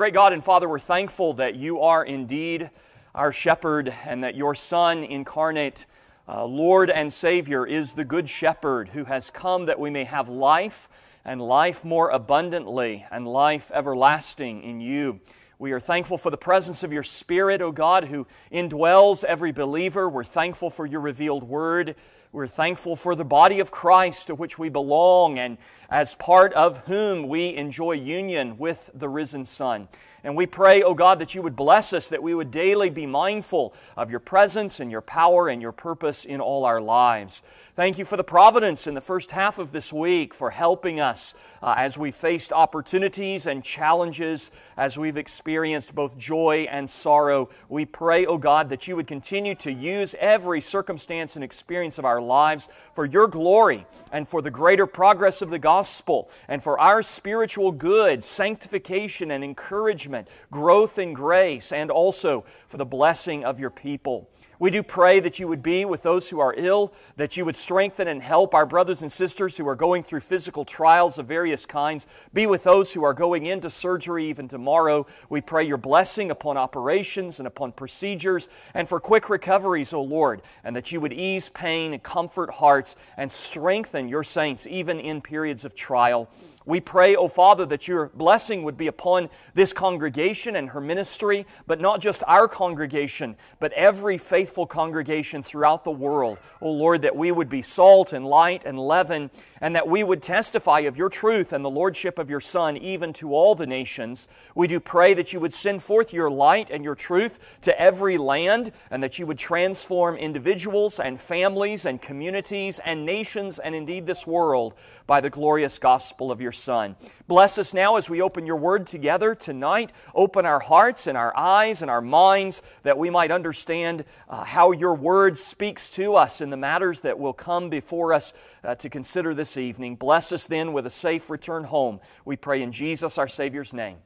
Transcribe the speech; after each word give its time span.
Great 0.00 0.14
God 0.14 0.32
and 0.32 0.42
Father, 0.42 0.66
we're 0.66 0.78
thankful 0.78 1.34
that 1.34 1.56
you 1.56 1.82
are 1.82 2.02
indeed 2.02 2.70
our 3.14 3.30
shepherd 3.30 3.92
and 4.06 4.24
that 4.24 4.34
your 4.34 4.54
Son 4.54 5.04
incarnate, 5.04 5.84
uh, 6.26 6.42
Lord 6.42 6.88
and 6.88 7.12
Savior, 7.12 7.66
is 7.66 7.92
the 7.92 8.06
good 8.06 8.26
shepherd 8.26 8.88
who 8.88 9.04
has 9.04 9.28
come 9.28 9.66
that 9.66 9.78
we 9.78 9.90
may 9.90 10.04
have 10.04 10.30
life 10.30 10.88
and 11.22 11.38
life 11.38 11.84
more 11.84 12.08
abundantly 12.08 13.04
and 13.10 13.28
life 13.28 13.70
everlasting 13.74 14.62
in 14.62 14.80
you. 14.80 15.20
We 15.58 15.72
are 15.72 15.80
thankful 15.80 16.16
for 16.16 16.30
the 16.30 16.38
presence 16.38 16.82
of 16.82 16.94
your 16.94 17.02
Spirit, 17.02 17.60
O 17.60 17.70
God, 17.70 18.04
who 18.04 18.26
indwells 18.50 19.22
every 19.22 19.52
believer. 19.52 20.08
We're 20.08 20.24
thankful 20.24 20.70
for 20.70 20.86
your 20.86 21.02
revealed 21.02 21.42
word. 21.42 21.94
We're 22.32 22.46
thankful 22.46 22.94
for 22.94 23.16
the 23.16 23.24
body 23.24 23.58
of 23.58 23.72
Christ 23.72 24.28
to 24.28 24.36
which 24.36 24.56
we 24.56 24.68
belong 24.68 25.40
and 25.40 25.58
as 25.90 26.14
part 26.14 26.52
of 26.52 26.78
whom 26.86 27.26
we 27.26 27.56
enjoy 27.56 27.94
union 27.94 28.56
with 28.56 28.88
the 28.94 29.08
risen 29.08 29.44
Son. 29.44 29.88
And 30.22 30.36
we 30.36 30.46
pray, 30.46 30.80
O 30.84 30.90
oh 30.90 30.94
God, 30.94 31.18
that 31.18 31.34
you 31.34 31.42
would 31.42 31.56
bless 31.56 31.92
us, 31.92 32.08
that 32.10 32.22
we 32.22 32.32
would 32.32 32.52
daily 32.52 32.88
be 32.88 33.04
mindful 33.04 33.74
of 33.96 34.12
your 34.12 34.20
presence 34.20 34.78
and 34.78 34.92
your 34.92 35.00
power 35.00 35.48
and 35.48 35.60
your 35.60 35.72
purpose 35.72 36.24
in 36.24 36.40
all 36.40 36.64
our 36.64 36.80
lives. 36.80 37.42
Thank 37.80 37.98
you 37.98 38.04
for 38.04 38.18
the 38.18 38.22
providence 38.24 38.86
in 38.86 38.92
the 38.92 39.00
first 39.00 39.30
half 39.30 39.58
of 39.58 39.72
this 39.72 39.90
week 39.90 40.34
for 40.34 40.50
helping 40.50 41.00
us 41.00 41.32
uh, 41.62 41.72
as 41.78 41.96
we 41.96 42.10
faced 42.10 42.52
opportunities 42.52 43.46
and 43.46 43.64
challenges, 43.64 44.50
as 44.76 44.98
we've 44.98 45.16
experienced 45.16 45.94
both 45.94 46.18
joy 46.18 46.66
and 46.70 46.90
sorrow. 46.90 47.48
We 47.70 47.86
pray, 47.86 48.26
O 48.26 48.32
oh 48.32 48.36
God, 48.36 48.68
that 48.68 48.86
you 48.86 48.96
would 48.96 49.06
continue 49.06 49.54
to 49.54 49.72
use 49.72 50.14
every 50.20 50.60
circumstance 50.60 51.36
and 51.36 51.42
experience 51.42 51.98
of 51.98 52.04
our 52.04 52.20
lives 52.20 52.68
for 52.92 53.06
your 53.06 53.26
glory 53.26 53.86
and 54.12 54.28
for 54.28 54.42
the 54.42 54.50
greater 54.50 54.86
progress 54.86 55.40
of 55.40 55.48
the 55.48 55.58
gospel 55.58 56.30
and 56.48 56.62
for 56.62 56.78
our 56.78 57.00
spiritual 57.00 57.72
good, 57.72 58.22
sanctification 58.22 59.30
and 59.30 59.42
encouragement, 59.42 60.28
growth 60.50 60.98
in 60.98 61.14
grace, 61.14 61.72
and 61.72 61.90
also 61.90 62.44
for 62.68 62.76
the 62.76 62.84
blessing 62.84 63.42
of 63.42 63.58
your 63.58 63.70
people. 63.70 64.28
We 64.60 64.70
do 64.70 64.82
pray 64.82 65.20
that 65.20 65.38
you 65.38 65.48
would 65.48 65.62
be 65.62 65.86
with 65.86 66.02
those 66.02 66.28
who 66.28 66.38
are 66.38 66.52
ill, 66.54 66.92
that 67.16 67.34
you 67.34 67.46
would 67.46 67.56
strengthen 67.56 68.08
and 68.08 68.22
help 68.22 68.54
our 68.54 68.66
brothers 68.66 69.00
and 69.00 69.10
sisters 69.10 69.56
who 69.56 69.66
are 69.66 69.74
going 69.74 70.02
through 70.02 70.20
physical 70.20 70.66
trials 70.66 71.16
of 71.16 71.24
various 71.24 71.64
kinds. 71.64 72.06
Be 72.34 72.46
with 72.46 72.62
those 72.62 72.92
who 72.92 73.02
are 73.02 73.14
going 73.14 73.46
into 73.46 73.70
surgery 73.70 74.28
even 74.28 74.48
tomorrow. 74.48 75.06
We 75.30 75.40
pray 75.40 75.64
your 75.64 75.78
blessing 75.78 76.30
upon 76.30 76.58
operations 76.58 77.40
and 77.40 77.46
upon 77.46 77.72
procedures 77.72 78.50
and 78.74 78.86
for 78.86 79.00
quick 79.00 79.30
recoveries, 79.30 79.94
O 79.94 80.02
Lord, 80.02 80.42
and 80.62 80.76
that 80.76 80.92
you 80.92 81.00
would 81.00 81.14
ease 81.14 81.48
pain 81.48 81.94
and 81.94 82.02
comfort 82.02 82.50
hearts 82.50 82.96
and 83.16 83.32
strengthen 83.32 84.10
your 84.10 84.22
saints 84.22 84.66
even 84.66 85.00
in 85.00 85.22
periods 85.22 85.64
of 85.64 85.74
trial. 85.74 86.28
We 86.70 86.78
pray, 86.78 87.16
O 87.16 87.22
oh 87.22 87.28
Father, 87.28 87.66
that 87.66 87.88
your 87.88 88.10
blessing 88.14 88.62
would 88.62 88.76
be 88.76 88.86
upon 88.86 89.28
this 89.54 89.72
congregation 89.72 90.54
and 90.54 90.68
her 90.68 90.80
ministry, 90.80 91.44
but 91.66 91.80
not 91.80 92.00
just 92.00 92.22
our 92.28 92.46
congregation, 92.46 93.34
but 93.58 93.72
every 93.72 94.16
faithful 94.18 94.68
congregation 94.68 95.42
throughout 95.42 95.82
the 95.82 95.90
world. 95.90 96.38
O 96.62 96.68
oh 96.68 96.70
Lord, 96.70 97.02
that 97.02 97.16
we 97.16 97.32
would 97.32 97.48
be 97.48 97.60
salt 97.60 98.12
and 98.12 98.24
light 98.24 98.64
and 98.64 98.78
leaven, 98.78 99.32
and 99.60 99.74
that 99.74 99.88
we 99.88 100.04
would 100.04 100.22
testify 100.22 100.80
of 100.80 100.96
your 100.96 101.08
truth 101.08 101.52
and 101.52 101.64
the 101.64 101.68
lordship 101.68 102.20
of 102.20 102.30
your 102.30 102.38
Son 102.38 102.76
even 102.76 103.12
to 103.14 103.34
all 103.34 103.56
the 103.56 103.66
nations. 103.66 104.28
We 104.54 104.68
do 104.68 104.78
pray 104.78 105.12
that 105.14 105.32
you 105.32 105.40
would 105.40 105.52
send 105.52 105.82
forth 105.82 106.12
your 106.12 106.30
light 106.30 106.70
and 106.70 106.84
your 106.84 106.94
truth 106.94 107.40
to 107.62 107.80
every 107.80 108.16
land, 108.16 108.70
and 108.92 109.02
that 109.02 109.18
you 109.18 109.26
would 109.26 109.38
transform 109.38 110.14
individuals 110.14 111.00
and 111.00 111.20
families 111.20 111.84
and 111.84 112.00
communities 112.00 112.78
and 112.84 113.04
nations 113.04 113.58
and 113.58 113.74
indeed 113.74 114.06
this 114.06 114.24
world 114.24 114.74
by 115.08 115.20
the 115.20 115.30
glorious 115.30 115.76
gospel 115.76 116.30
of 116.30 116.40
your 116.40 116.52
Son. 116.60 116.96
Bless 117.26 117.58
us 117.58 117.72
now 117.72 117.96
as 117.96 118.10
we 118.10 118.20
open 118.20 118.46
your 118.46 118.56
word 118.56 118.86
together 118.86 119.34
tonight. 119.34 119.92
Open 120.14 120.46
our 120.46 120.60
hearts 120.60 121.06
and 121.06 121.16
our 121.16 121.36
eyes 121.36 121.82
and 121.82 121.90
our 121.90 122.00
minds 122.00 122.62
that 122.82 122.96
we 122.96 123.10
might 123.10 123.30
understand 123.30 124.04
uh, 124.28 124.44
how 124.44 124.72
your 124.72 124.94
word 124.94 125.36
speaks 125.36 125.90
to 125.90 126.14
us 126.14 126.40
in 126.40 126.50
the 126.50 126.56
matters 126.56 127.00
that 127.00 127.18
will 127.18 127.32
come 127.32 127.70
before 127.70 128.12
us 128.12 128.32
uh, 128.62 128.74
to 128.76 128.88
consider 128.88 129.34
this 129.34 129.56
evening. 129.56 129.96
Bless 129.96 130.32
us 130.32 130.46
then 130.46 130.72
with 130.72 130.86
a 130.86 130.90
safe 130.90 131.30
return 131.30 131.64
home. 131.64 132.00
We 132.24 132.36
pray 132.36 132.62
in 132.62 132.72
Jesus, 132.72 133.18
our 133.18 133.28
Savior's 133.28 133.72
name. 133.72 133.96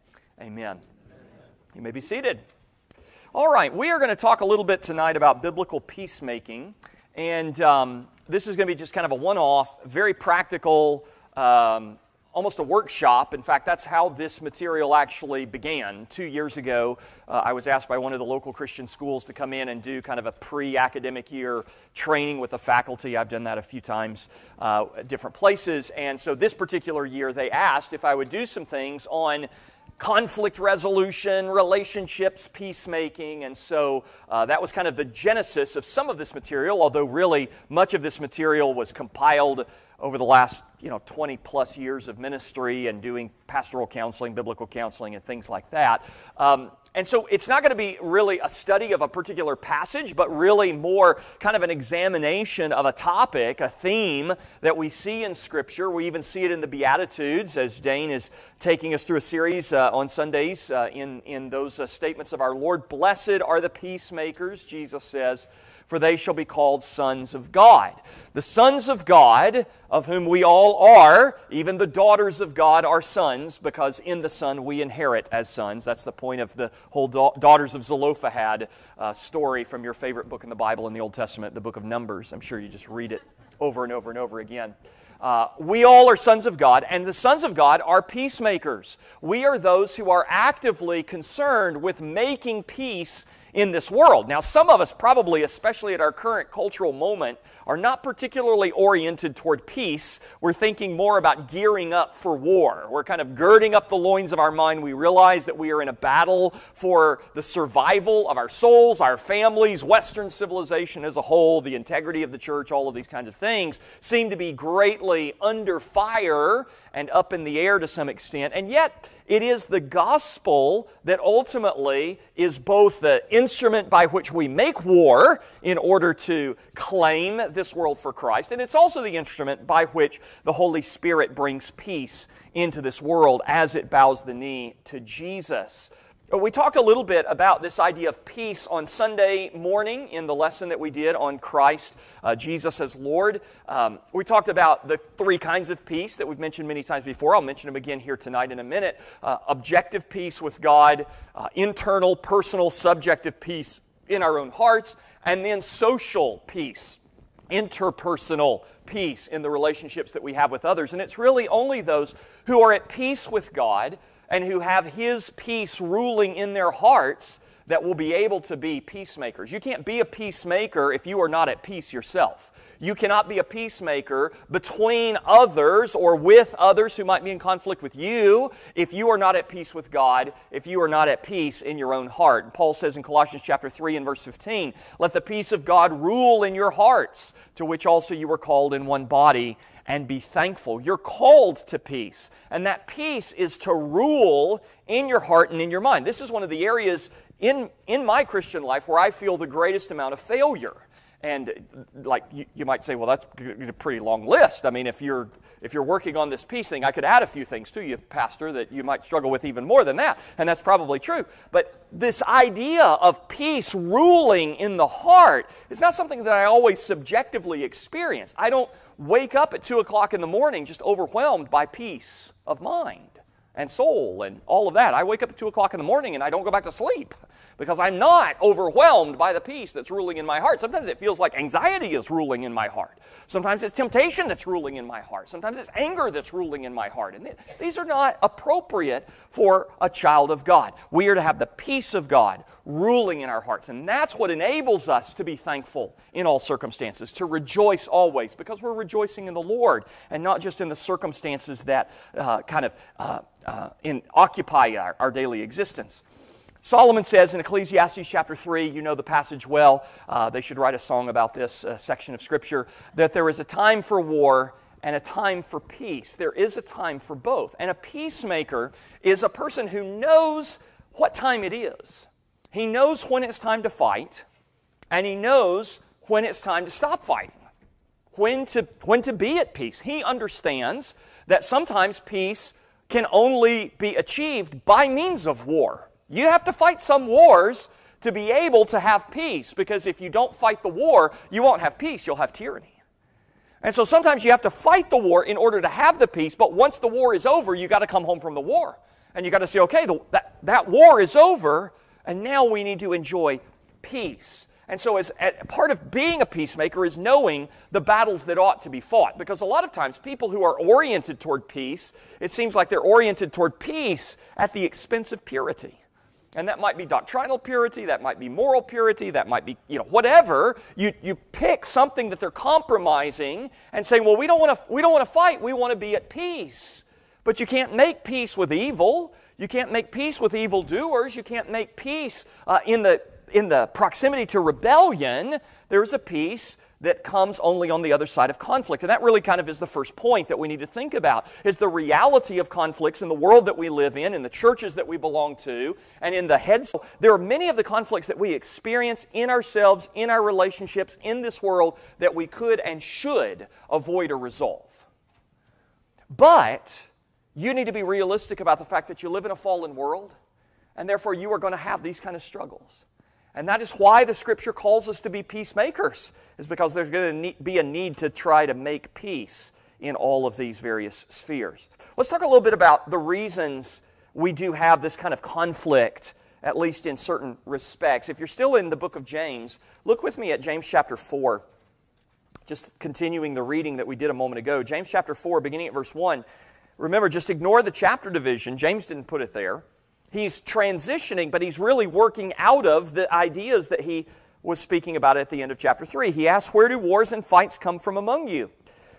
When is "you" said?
1.74-1.82, 40.84-40.90, 82.58-82.68, 169.50-169.58, 171.06-171.20, 172.78-172.94, 177.96-178.50, 178.92-179.08, 180.66-180.82, 188.12-188.28, 202.32-202.44, 202.54-202.64, 207.82-207.96, 208.70-208.84, 258.66-258.80, 286.14-286.30, 290.00-290.08, 291.28-291.42, 294.24-294.30, 297.56-297.66, 299.26-299.32, 319.68-319.78, 320.76-320.92, 321.02-321.14, 327.40-327.46, 329.36-329.48, 331.16-331.22, 357.34-357.54, 359.02-359.08, 361.14-361.32, 398.28-398.50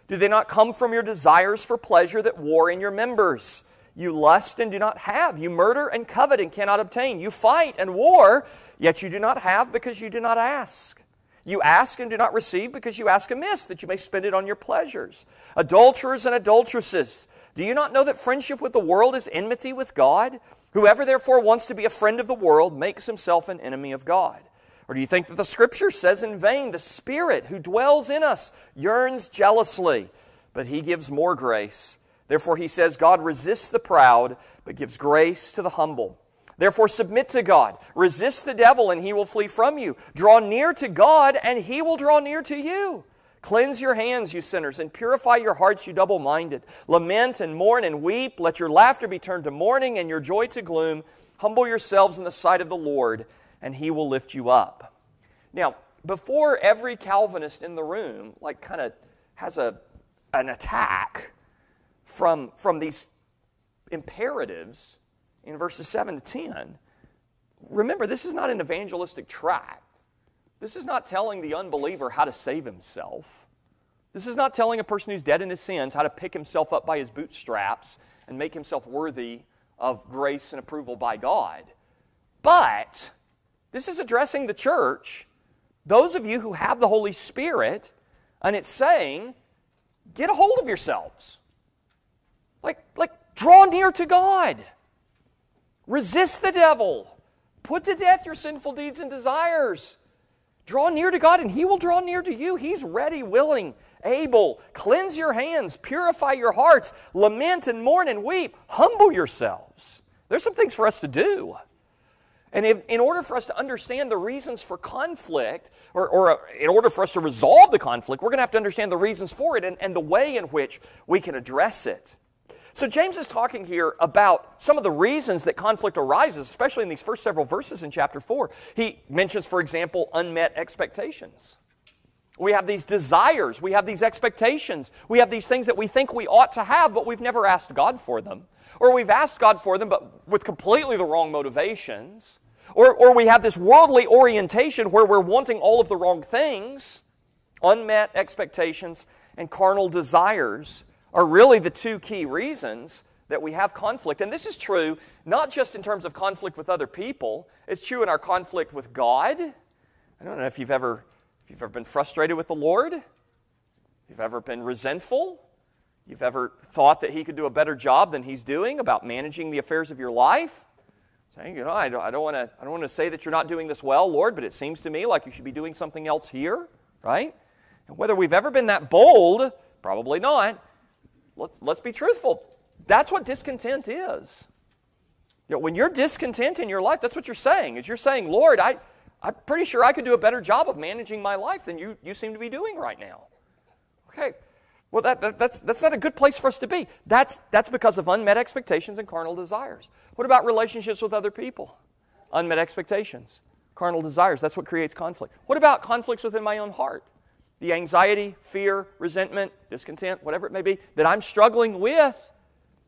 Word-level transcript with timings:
Do 0.07 0.17
they 0.17 0.27
not 0.27 0.47
come 0.47 0.73
from 0.73 0.93
your 0.93 1.03
desires 1.03 1.63
for 1.63 1.77
pleasure 1.77 2.21
that 2.21 2.37
war 2.37 2.69
in 2.69 2.79
your 2.79 2.91
members? 2.91 3.63
You 3.95 4.11
lust 4.11 4.59
and 4.59 4.71
do 4.71 4.77
not 4.77 4.97
have. 4.97 5.39
You 5.39 5.49
murder 5.49 5.87
and 5.87 6.07
covet 6.07 6.41
and 6.41 6.51
cannot 6.51 6.79
obtain. 6.79 7.19
You 7.19 7.31
fight 7.31 7.75
and 7.79 7.95
war, 7.95 8.45
yet 8.77 9.01
you 9.01 9.09
do 9.09 9.19
not 9.19 9.39
have 9.39 9.71
because 9.71 10.01
you 10.01 10.09
do 10.09 10.19
not 10.19 10.37
ask. 10.37 11.01
You 11.45 11.61
ask 11.61 11.99
and 11.99 12.09
do 12.09 12.17
not 12.17 12.33
receive 12.33 12.71
because 12.71 12.99
you 12.99 13.07
ask 13.07 13.31
amiss, 13.31 13.65
that 13.65 13.81
you 13.81 13.87
may 13.87 13.97
spend 13.97 14.25
it 14.25 14.33
on 14.33 14.47
your 14.47 14.55
pleasures. 14.55 15.25
Adulterers 15.55 16.25
and 16.25 16.35
adulteresses, 16.35 17.27
do 17.55 17.63
you 17.63 17.73
not 17.73 17.93
know 17.93 18.03
that 18.03 18.17
friendship 18.17 18.61
with 18.61 18.73
the 18.73 18.79
world 18.79 19.15
is 19.15 19.29
enmity 19.31 19.73
with 19.73 19.95
God? 19.95 20.39
Whoever 20.73 21.05
therefore 21.05 21.39
wants 21.39 21.65
to 21.67 21.75
be 21.75 21.85
a 21.85 21.89
friend 21.89 22.19
of 22.19 22.27
the 22.27 22.33
world 22.33 22.77
makes 22.77 23.05
himself 23.05 23.47
an 23.47 23.61
enemy 23.61 23.93
of 23.93 24.03
God. 24.03 24.41
Or 24.87 24.93
do 24.93 25.01
you 25.01 25.07
think 25.07 25.27
that 25.27 25.37
the 25.37 25.43
Scripture 25.43 25.89
says 25.89 26.21
in 26.21 26.37
vain, 26.37 26.71
the 26.71 26.79
Spirit 26.79 27.45
who 27.45 27.57
dwells 27.57 28.09
in 28.09 28.23
us 28.23 28.51
yearns 28.75 29.29
jealously, 29.29 30.09
but 30.53 30.67
He 30.67 30.81
gives 30.81 31.09
more 31.09 31.33
grace? 31.33 31.97
Therefore, 32.27 32.57
He 32.57 32.67
says, 32.67 32.97
God 32.97 33.23
resists 33.23 33.69
the 33.69 33.79
proud, 33.79 34.37
but 34.63 34.75
gives 34.75 34.97
grace 34.97 35.51
to 35.53 35.61
the 35.61 35.69
humble. 35.69 36.19
Therefore, 36.57 36.87
submit 36.87 37.29
to 37.29 37.41
God. 37.41 37.77
Resist 37.95 38.45
the 38.45 38.53
devil, 38.53 38.91
and 38.91 39.01
he 39.01 39.11
will 39.11 39.25
flee 39.25 39.47
from 39.47 39.77
you. 39.77 39.97
Draw 40.13 40.39
near 40.39 40.73
to 40.73 40.87
God, 40.87 41.37
and 41.43 41.59
he 41.59 41.81
will 41.81 41.97
draw 41.97 42.19
near 42.19 42.41
to 42.43 42.55
you. 42.55 43.03
Cleanse 43.45 43.79
your 43.79 43.93
hands, 43.93 44.33
you 44.33 44.41
sinners, 44.41 44.79
and 44.79 44.91
purify 44.91 45.35
your 45.35 45.53
hearts, 45.53 45.85
you 45.85 45.93
double 45.93 46.17
minded. 46.17 46.63
Lament 46.87 47.41
and 47.41 47.55
mourn 47.55 47.83
and 47.83 48.01
weep. 48.01 48.39
Let 48.39 48.59
your 48.59 48.71
laughter 48.71 49.07
be 49.07 49.19
turned 49.19 49.43
to 49.43 49.51
mourning 49.51 49.99
and 49.99 50.09
your 50.09 50.19
joy 50.19 50.47
to 50.47 50.63
gloom. 50.63 51.03
Humble 51.37 51.67
yourselves 51.67 52.17
in 52.17 52.23
the 52.23 52.31
sight 52.31 52.59
of 52.59 52.69
the 52.69 52.75
Lord, 52.75 53.27
and 53.61 53.75
he 53.75 53.91
will 53.91 54.09
lift 54.09 54.33
you 54.33 54.49
up. 54.49 54.95
Now, 55.53 55.75
before 56.07 56.57
every 56.57 56.95
Calvinist 56.95 57.61
in 57.61 57.75
the 57.75 57.83
room, 57.83 58.33
like, 58.41 58.61
kind 58.61 58.81
of 58.81 58.93
has 59.35 59.59
a, 59.59 59.79
an 60.33 60.49
attack 60.49 61.31
from, 62.03 62.51
from 62.55 62.79
these 62.79 63.11
imperatives 63.91 64.97
in 65.43 65.55
verses 65.55 65.87
7 65.87 66.15
to 66.15 66.19
10, 66.19 66.79
remember, 67.69 68.07
this 68.07 68.25
is 68.25 68.33
not 68.33 68.49
an 68.49 68.59
evangelistic 68.59 69.27
tract. 69.27 69.84
This 70.59 70.75
is 70.75 70.85
not 70.85 71.05
telling 71.05 71.41
the 71.41 71.53
unbeliever 71.53 72.09
how 72.09 72.25
to 72.25 72.31
save 72.31 72.65
himself. 72.65 73.47
This 74.13 74.27
is 74.27 74.35
not 74.35 74.53
telling 74.53 74.79
a 74.79 74.83
person 74.83 75.11
who's 75.11 75.21
dead 75.21 75.41
in 75.41 75.49
his 75.49 75.59
sins 75.59 75.93
how 75.93 76.03
to 76.03 76.09
pick 76.09 76.33
himself 76.33 76.71
up 76.71 76.85
by 76.85 76.97
his 76.97 77.09
bootstraps 77.09 77.99
and 78.27 78.37
make 78.37 78.53
himself 78.53 78.87
worthy 78.87 79.41
of 79.77 80.09
grace 80.09 80.53
and 80.53 80.59
approval 80.59 80.95
by 80.95 81.17
God. 81.17 81.63
But 82.41 83.11
this 83.71 83.87
is 83.87 83.99
addressing 83.99 84.47
the 84.47 84.53
church, 84.53 85.27
those 85.85 86.15
of 86.15 86.25
you 86.25 86.39
who 86.39 86.53
have 86.53 86.79
the 86.79 86.87
Holy 86.87 87.11
Spirit, 87.11 87.91
and 88.41 88.55
it's 88.55 88.69
saying, 88.69 89.33
get 90.13 90.29
a 90.29 90.33
hold 90.33 90.59
of 90.59 90.67
yourselves. 90.67 91.39
Like, 92.63 92.83
like 92.95 93.11
draw 93.35 93.65
near 93.65 93.91
to 93.91 94.05
God. 94.05 94.57
Resist 95.87 96.41
the 96.41 96.51
devil. 96.51 97.17
Put 97.63 97.83
to 97.83 97.95
death 97.95 98.25
your 98.25 98.35
sinful 98.35 98.73
deeds 98.73 98.99
and 98.99 99.09
desires. 99.09 99.97
Draw 100.65 100.89
near 100.89 101.11
to 101.11 101.19
God, 101.19 101.39
and 101.39 101.51
He 101.51 101.65
will 101.65 101.77
draw 101.77 101.99
near 101.99 102.21
to 102.21 102.33
you. 102.33 102.55
He's 102.55 102.83
ready, 102.83 103.23
willing, 103.23 103.75
able. 104.03 104.61
Cleanse 104.73 105.17
your 105.17 105.33
hands, 105.33 105.77
purify 105.77 106.33
your 106.33 106.51
hearts, 106.51 106.93
lament 107.13 107.67
and 107.67 107.83
mourn 107.83 108.07
and 108.07 108.23
weep. 108.23 108.55
Humble 108.67 109.11
yourselves. 109.11 110.01
There's 110.29 110.43
some 110.43 110.55
things 110.55 110.73
for 110.73 110.87
us 110.87 110.99
to 111.01 111.07
do. 111.07 111.55
And 112.51 112.65
if, 112.65 112.81
in 112.87 113.01
order 113.01 113.21
for 113.21 113.35
us 113.35 113.47
to 113.47 113.59
understand 113.59 114.09
the 114.09 114.17
reasons 114.17 114.63
for 114.63 114.77
conflict, 114.77 115.71
or, 115.93 116.07
or 116.07 116.31
uh, 116.31 116.37
in 116.57 116.69
order 116.69 116.89
for 116.89 117.03
us 117.03 117.11
to 117.13 117.19
resolve 117.19 117.69
the 117.69 117.79
conflict, 117.79 118.23
we're 118.23 118.29
going 118.29 118.37
to 118.37 118.43
have 118.43 118.51
to 118.51 118.57
understand 118.57 118.91
the 118.91 118.97
reasons 118.97 119.33
for 119.33 119.57
it 119.57 119.65
and, 119.65 119.75
and 119.81 119.93
the 119.93 119.99
way 119.99 120.37
in 120.37 120.45
which 120.45 120.79
we 121.05 121.19
can 121.19 121.35
address 121.35 121.85
it. 121.85 122.17
So, 122.75 122.89
James 122.89 123.17
is 123.17 123.25
talking 123.25 123.63
here 123.63 123.95
about 124.01 124.61
some 124.61 124.77
of 124.77 124.83
the 124.83 124.91
reasons 124.91 125.45
that 125.45 125.55
conflict 125.55 125.97
arises, 125.97 126.49
especially 126.49 126.83
in 126.83 126.89
these 126.89 127.01
first 127.01 127.23
several 127.23 127.45
verses 127.45 127.83
in 127.83 127.89
chapter 127.89 128.19
4. 128.19 128.51
He 128.75 128.99
mentions, 129.07 129.47
for 129.47 129.61
example, 129.61 130.09
unmet 130.13 130.51
expectations. 130.57 131.57
We 132.37 132.51
have 132.51 132.67
these 132.67 132.83
desires, 132.83 133.61
we 133.61 133.71
have 133.71 133.85
these 133.85 134.03
expectations, 134.03 134.91
we 135.07 135.19
have 135.19 135.29
these 135.29 135.47
things 135.47 135.67
that 135.67 135.77
we 135.77 135.87
think 135.87 136.13
we 136.13 136.27
ought 136.27 136.51
to 136.51 136.65
have, 136.65 136.93
but 136.93 137.05
we've 137.05 137.21
never 137.21 137.45
asked 137.45 137.73
God 137.73 137.97
for 137.97 138.19
them. 138.19 138.43
Or 138.81 138.93
we've 138.93 139.09
asked 139.09 139.39
God 139.39 139.57
for 139.57 139.77
them, 139.77 139.87
but 139.87 140.27
with 140.27 140.43
completely 140.43 140.97
the 140.97 141.05
wrong 141.05 141.31
motivations. 141.31 142.41
Or, 142.73 142.93
or 142.93 143.15
we 143.15 143.27
have 143.27 143.41
this 143.41 143.57
worldly 143.57 144.05
orientation 144.05 144.91
where 144.91 145.05
we're 145.05 145.21
wanting 145.21 145.59
all 145.59 145.79
of 145.79 145.87
the 145.87 145.95
wrong 145.95 146.21
things. 146.21 147.03
Unmet 147.63 148.11
expectations 148.15 149.07
and 149.37 149.49
carnal 149.49 149.87
desires 149.87 150.83
are 151.15 151.25
really 151.25 151.59
the 151.59 151.69
two 151.69 151.97
key 151.97 152.25
reasons 152.25 153.05
that 153.29 153.41
we 153.41 153.53
have 153.53 153.73
conflict. 153.73 154.21
And 154.21 154.31
this 154.31 154.45
is 154.45 154.57
true 154.57 154.97
not 155.25 155.49
just 155.49 155.73
in 155.73 155.81
terms 155.81 156.05
of 156.05 156.13
conflict 156.13 156.57
with 156.57 156.69
other 156.69 156.85
people, 156.85 157.47
it's 157.67 157.87
true 157.87 158.03
in 158.03 158.09
our 158.09 158.19
conflict 158.19 158.73
with 158.73 158.93
God. 158.93 159.39
I 159.39 160.23
don't 160.23 160.37
know 160.37 160.45
if 160.45 160.59
you've 160.59 160.69
ever, 160.69 161.05
if 161.43 161.49
you've 161.49 161.63
ever 161.63 161.71
been 161.71 161.85
frustrated 161.85 162.35
with 162.37 162.47
the 162.47 162.55
Lord, 162.55 162.93
you've 164.09 164.19
ever 164.19 164.41
been 164.41 164.61
resentful, 164.61 165.41
you've 166.05 166.21
ever 166.21 166.51
thought 166.71 166.99
that 167.01 167.11
He 167.11 167.23
could 167.23 167.37
do 167.37 167.45
a 167.45 167.49
better 167.49 167.75
job 167.75 168.11
than 168.11 168.23
He's 168.23 168.43
doing 168.43 168.79
about 168.79 169.05
managing 169.05 169.49
the 169.49 169.57
affairs 169.57 169.89
of 169.89 169.99
your 169.99 170.11
life. 170.11 170.65
Saying, 171.33 171.57
you 171.57 171.63
know, 171.63 171.71
I 171.71 171.89
don't 171.89 172.21
want 172.21 172.35
to 172.35 172.49
I 172.59 172.63
don't 172.63 172.71
want 172.71 172.83
to 172.83 172.89
say 172.89 173.09
that 173.09 173.25
you're 173.25 173.31
not 173.31 173.47
doing 173.47 173.67
this 173.67 173.81
well, 173.81 174.07
Lord, 174.09 174.35
but 174.35 174.43
it 174.43 174.53
seems 174.53 174.81
to 174.81 174.89
me 174.89 175.05
like 175.05 175.25
you 175.25 175.31
should 175.31 175.43
be 175.43 175.51
doing 175.51 175.73
something 175.73 176.07
else 176.07 176.29
here, 176.29 176.67
right? 177.01 177.33
And 177.87 177.97
whether 177.97 178.15
we've 178.15 178.33
ever 178.33 178.51
been 178.51 178.67
that 178.67 178.89
bold, 178.89 179.51
probably 179.81 180.19
not, 180.19 180.63
let's, 181.35 181.61
let's 181.61 181.79
be 181.79 181.91
truthful. 181.91 182.43
That's 182.87 183.11
what 183.11 183.25
discontent 183.25 183.87
is. 183.87 184.47
You 185.47 185.55
know, 185.55 185.59
when 185.59 185.75
you're 185.75 185.89
discontent 185.89 186.59
in 186.59 186.69
your 186.69 186.81
life, 186.81 187.01
that's 187.01 187.15
what 187.15 187.27
you're 187.27 187.35
saying. 187.35 187.77
Is 187.77 187.87
you're 187.87 187.97
saying, 187.97 188.27
Lord, 188.27 188.59
I, 188.59 188.77
I'm 189.21 189.35
pretty 189.45 189.65
sure 189.65 189.83
I 189.83 189.93
could 189.93 190.05
do 190.05 190.13
a 190.13 190.17
better 190.17 190.41
job 190.41 190.69
of 190.69 190.77
managing 190.77 191.21
my 191.21 191.35
life 191.35 191.65
than 191.65 191.77
you, 191.77 191.97
you 192.03 192.13
seem 192.13 192.33
to 192.33 192.39
be 192.39 192.49
doing 192.49 192.77
right 192.77 192.99
now. 192.99 193.23
Okay. 194.09 194.33
Well, 194.91 195.01
that, 195.01 195.21
that, 195.21 195.37
that's, 195.37 195.59
that's 195.59 195.81
not 195.81 195.93
a 195.93 195.97
good 195.97 196.15
place 196.15 196.39
for 196.39 196.47
us 196.47 196.57
to 196.59 196.67
be. 196.67 196.87
That's, 197.05 197.39
that's 197.51 197.69
because 197.69 197.97
of 197.97 198.07
unmet 198.07 198.37
expectations 198.37 198.97
and 198.97 199.07
carnal 199.07 199.35
desires. 199.35 199.89
What 200.15 200.25
about 200.25 200.45
relationships 200.45 201.01
with 201.01 201.13
other 201.13 201.31
people? 201.31 201.77
Unmet 202.33 202.57
expectations, 202.57 203.41
carnal 203.75 204.01
desires. 204.01 204.41
That's 204.41 204.55
what 204.55 204.65
creates 204.65 204.93
conflict. 204.93 205.33
What 205.47 205.57
about 205.57 205.81
conflicts 205.81 206.23
within 206.23 206.43
my 206.43 206.59
own 206.59 206.71
heart? 206.71 207.03
The 207.59 207.73
anxiety, 207.73 208.35
fear, 208.39 208.87
resentment, 208.99 209.51
discontent, 209.69 210.23
whatever 210.23 210.45
it 210.45 210.51
may 210.51 210.61
be, 210.61 210.77
that 210.95 211.05
I'm 211.05 211.21
struggling 211.21 211.79
with, 211.79 212.17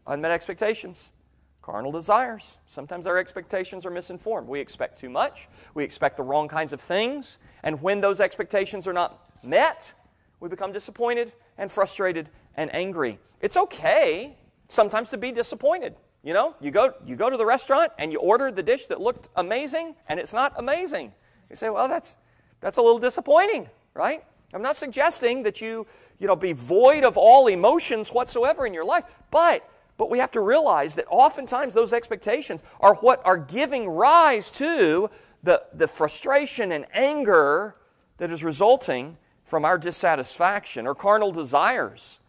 unmet 0.06 0.32
expectations, 0.32 1.14
carnal 1.62 1.92
desires. 1.92 2.58
Sometimes 2.66 3.08
our 3.08 3.18
expectations 3.18 3.86
are 3.86 3.92
misinformed. 3.92 4.48
We 4.48 4.60
expect 4.60 4.98
too 4.98 5.10
much, 5.10 5.48
we 5.74 5.84
expect 5.84 6.18
the 6.18 6.24
wrong 6.24 6.48
kinds 6.48 6.74
of 6.74 6.82
things, 6.82 7.40
and 7.64 7.82
when 7.82 8.02
those 8.02 8.20
expectations 8.20 8.88
are 8.88 8.94
not 8.94 9.44
met, 9.44 9.94
we 10.40 10.50
become 10.50 10.72
disappointed 10.72 11.34
and 11.58 11.72
frustrated 11.72 12.30
and 12.56 12.74
angry. 12.76 13.20
It's 13.42 13.58
okay 13.58 14.38
sometimes 14.70 15.10
to 15.12 15.18
be 15.18 15.32
disappointed. 15.32 15.96
You 16.24 16.34
know, 16.34 16.56
you 16.60 16.72
go, 16.72 16.94
you 17.06 17.16
go 17.16 17.30
to 17.30 17.38
the 17.38 17.46
restaurant 17.46 17.92
and 17.98 18.12
you 18.12 18.20
order 18.20 18.52
the 18.52 18.64
dish 18.64 18.88
that 18.88 19.00
looked 19.00 19.30
amazing 19.36 19.96
and 20.10 20.20
it's 20.20 20.34
not 20.34 20.54
amazing. 20.58 21.14
You 21.50 21.56
say, 21.56 21.70
well, 21.70 21.88
that's, 21.88 22.18
that's 22.60 22.78
a 22.78 22.82
little 22.82 23.00
disappointing, 23.00 23.70
right? 23.94 24.24
I'm 24.54 24.62
not 24.62 24.78
suggesting 24.78 25.44
that 25.44 25.62
you, 25.62 25.86
you 26.20 26.28
know, 26.28 26.36
be 26.36 26.54
void 26.54 27.04
of 27.04 27.18
all 27.18 27.48
emotions 27.48 28.10
whatsoever 28.12 28.66
in 28.66 28.74
your 28.74 28.86
life, 28.86 29.06
but 29.32 29.70
but 29.98 30.12
we 30.12 30.20
have 30.20 30.32
to 30.34 30.42
realize 30.42 30.96
that 30.96 31.06
oftentimes 31.10 31.74
those 31.74 31.92
expectations 31.92 32.64
are 32.80 32.96
what 32.96 33.20
are 33.26 33.38
giving 33.38 33.90
rise 33.90 34.52
to 34.52 35.10
the, 35.44 35.64
the 35.74 35.88
frustration 35.88 36.72
and 36.72 36.86
anger 36.94 37.76
that 38.18 38.32
is 38.32 38.44
resulting 38.44 39.18
from 39.44 39.66
our 39.66 39.78
dissatisfaction 39.78 40.86
or 40.86 40.94
carnal 40.94 41.32
desires. 41.32 42.20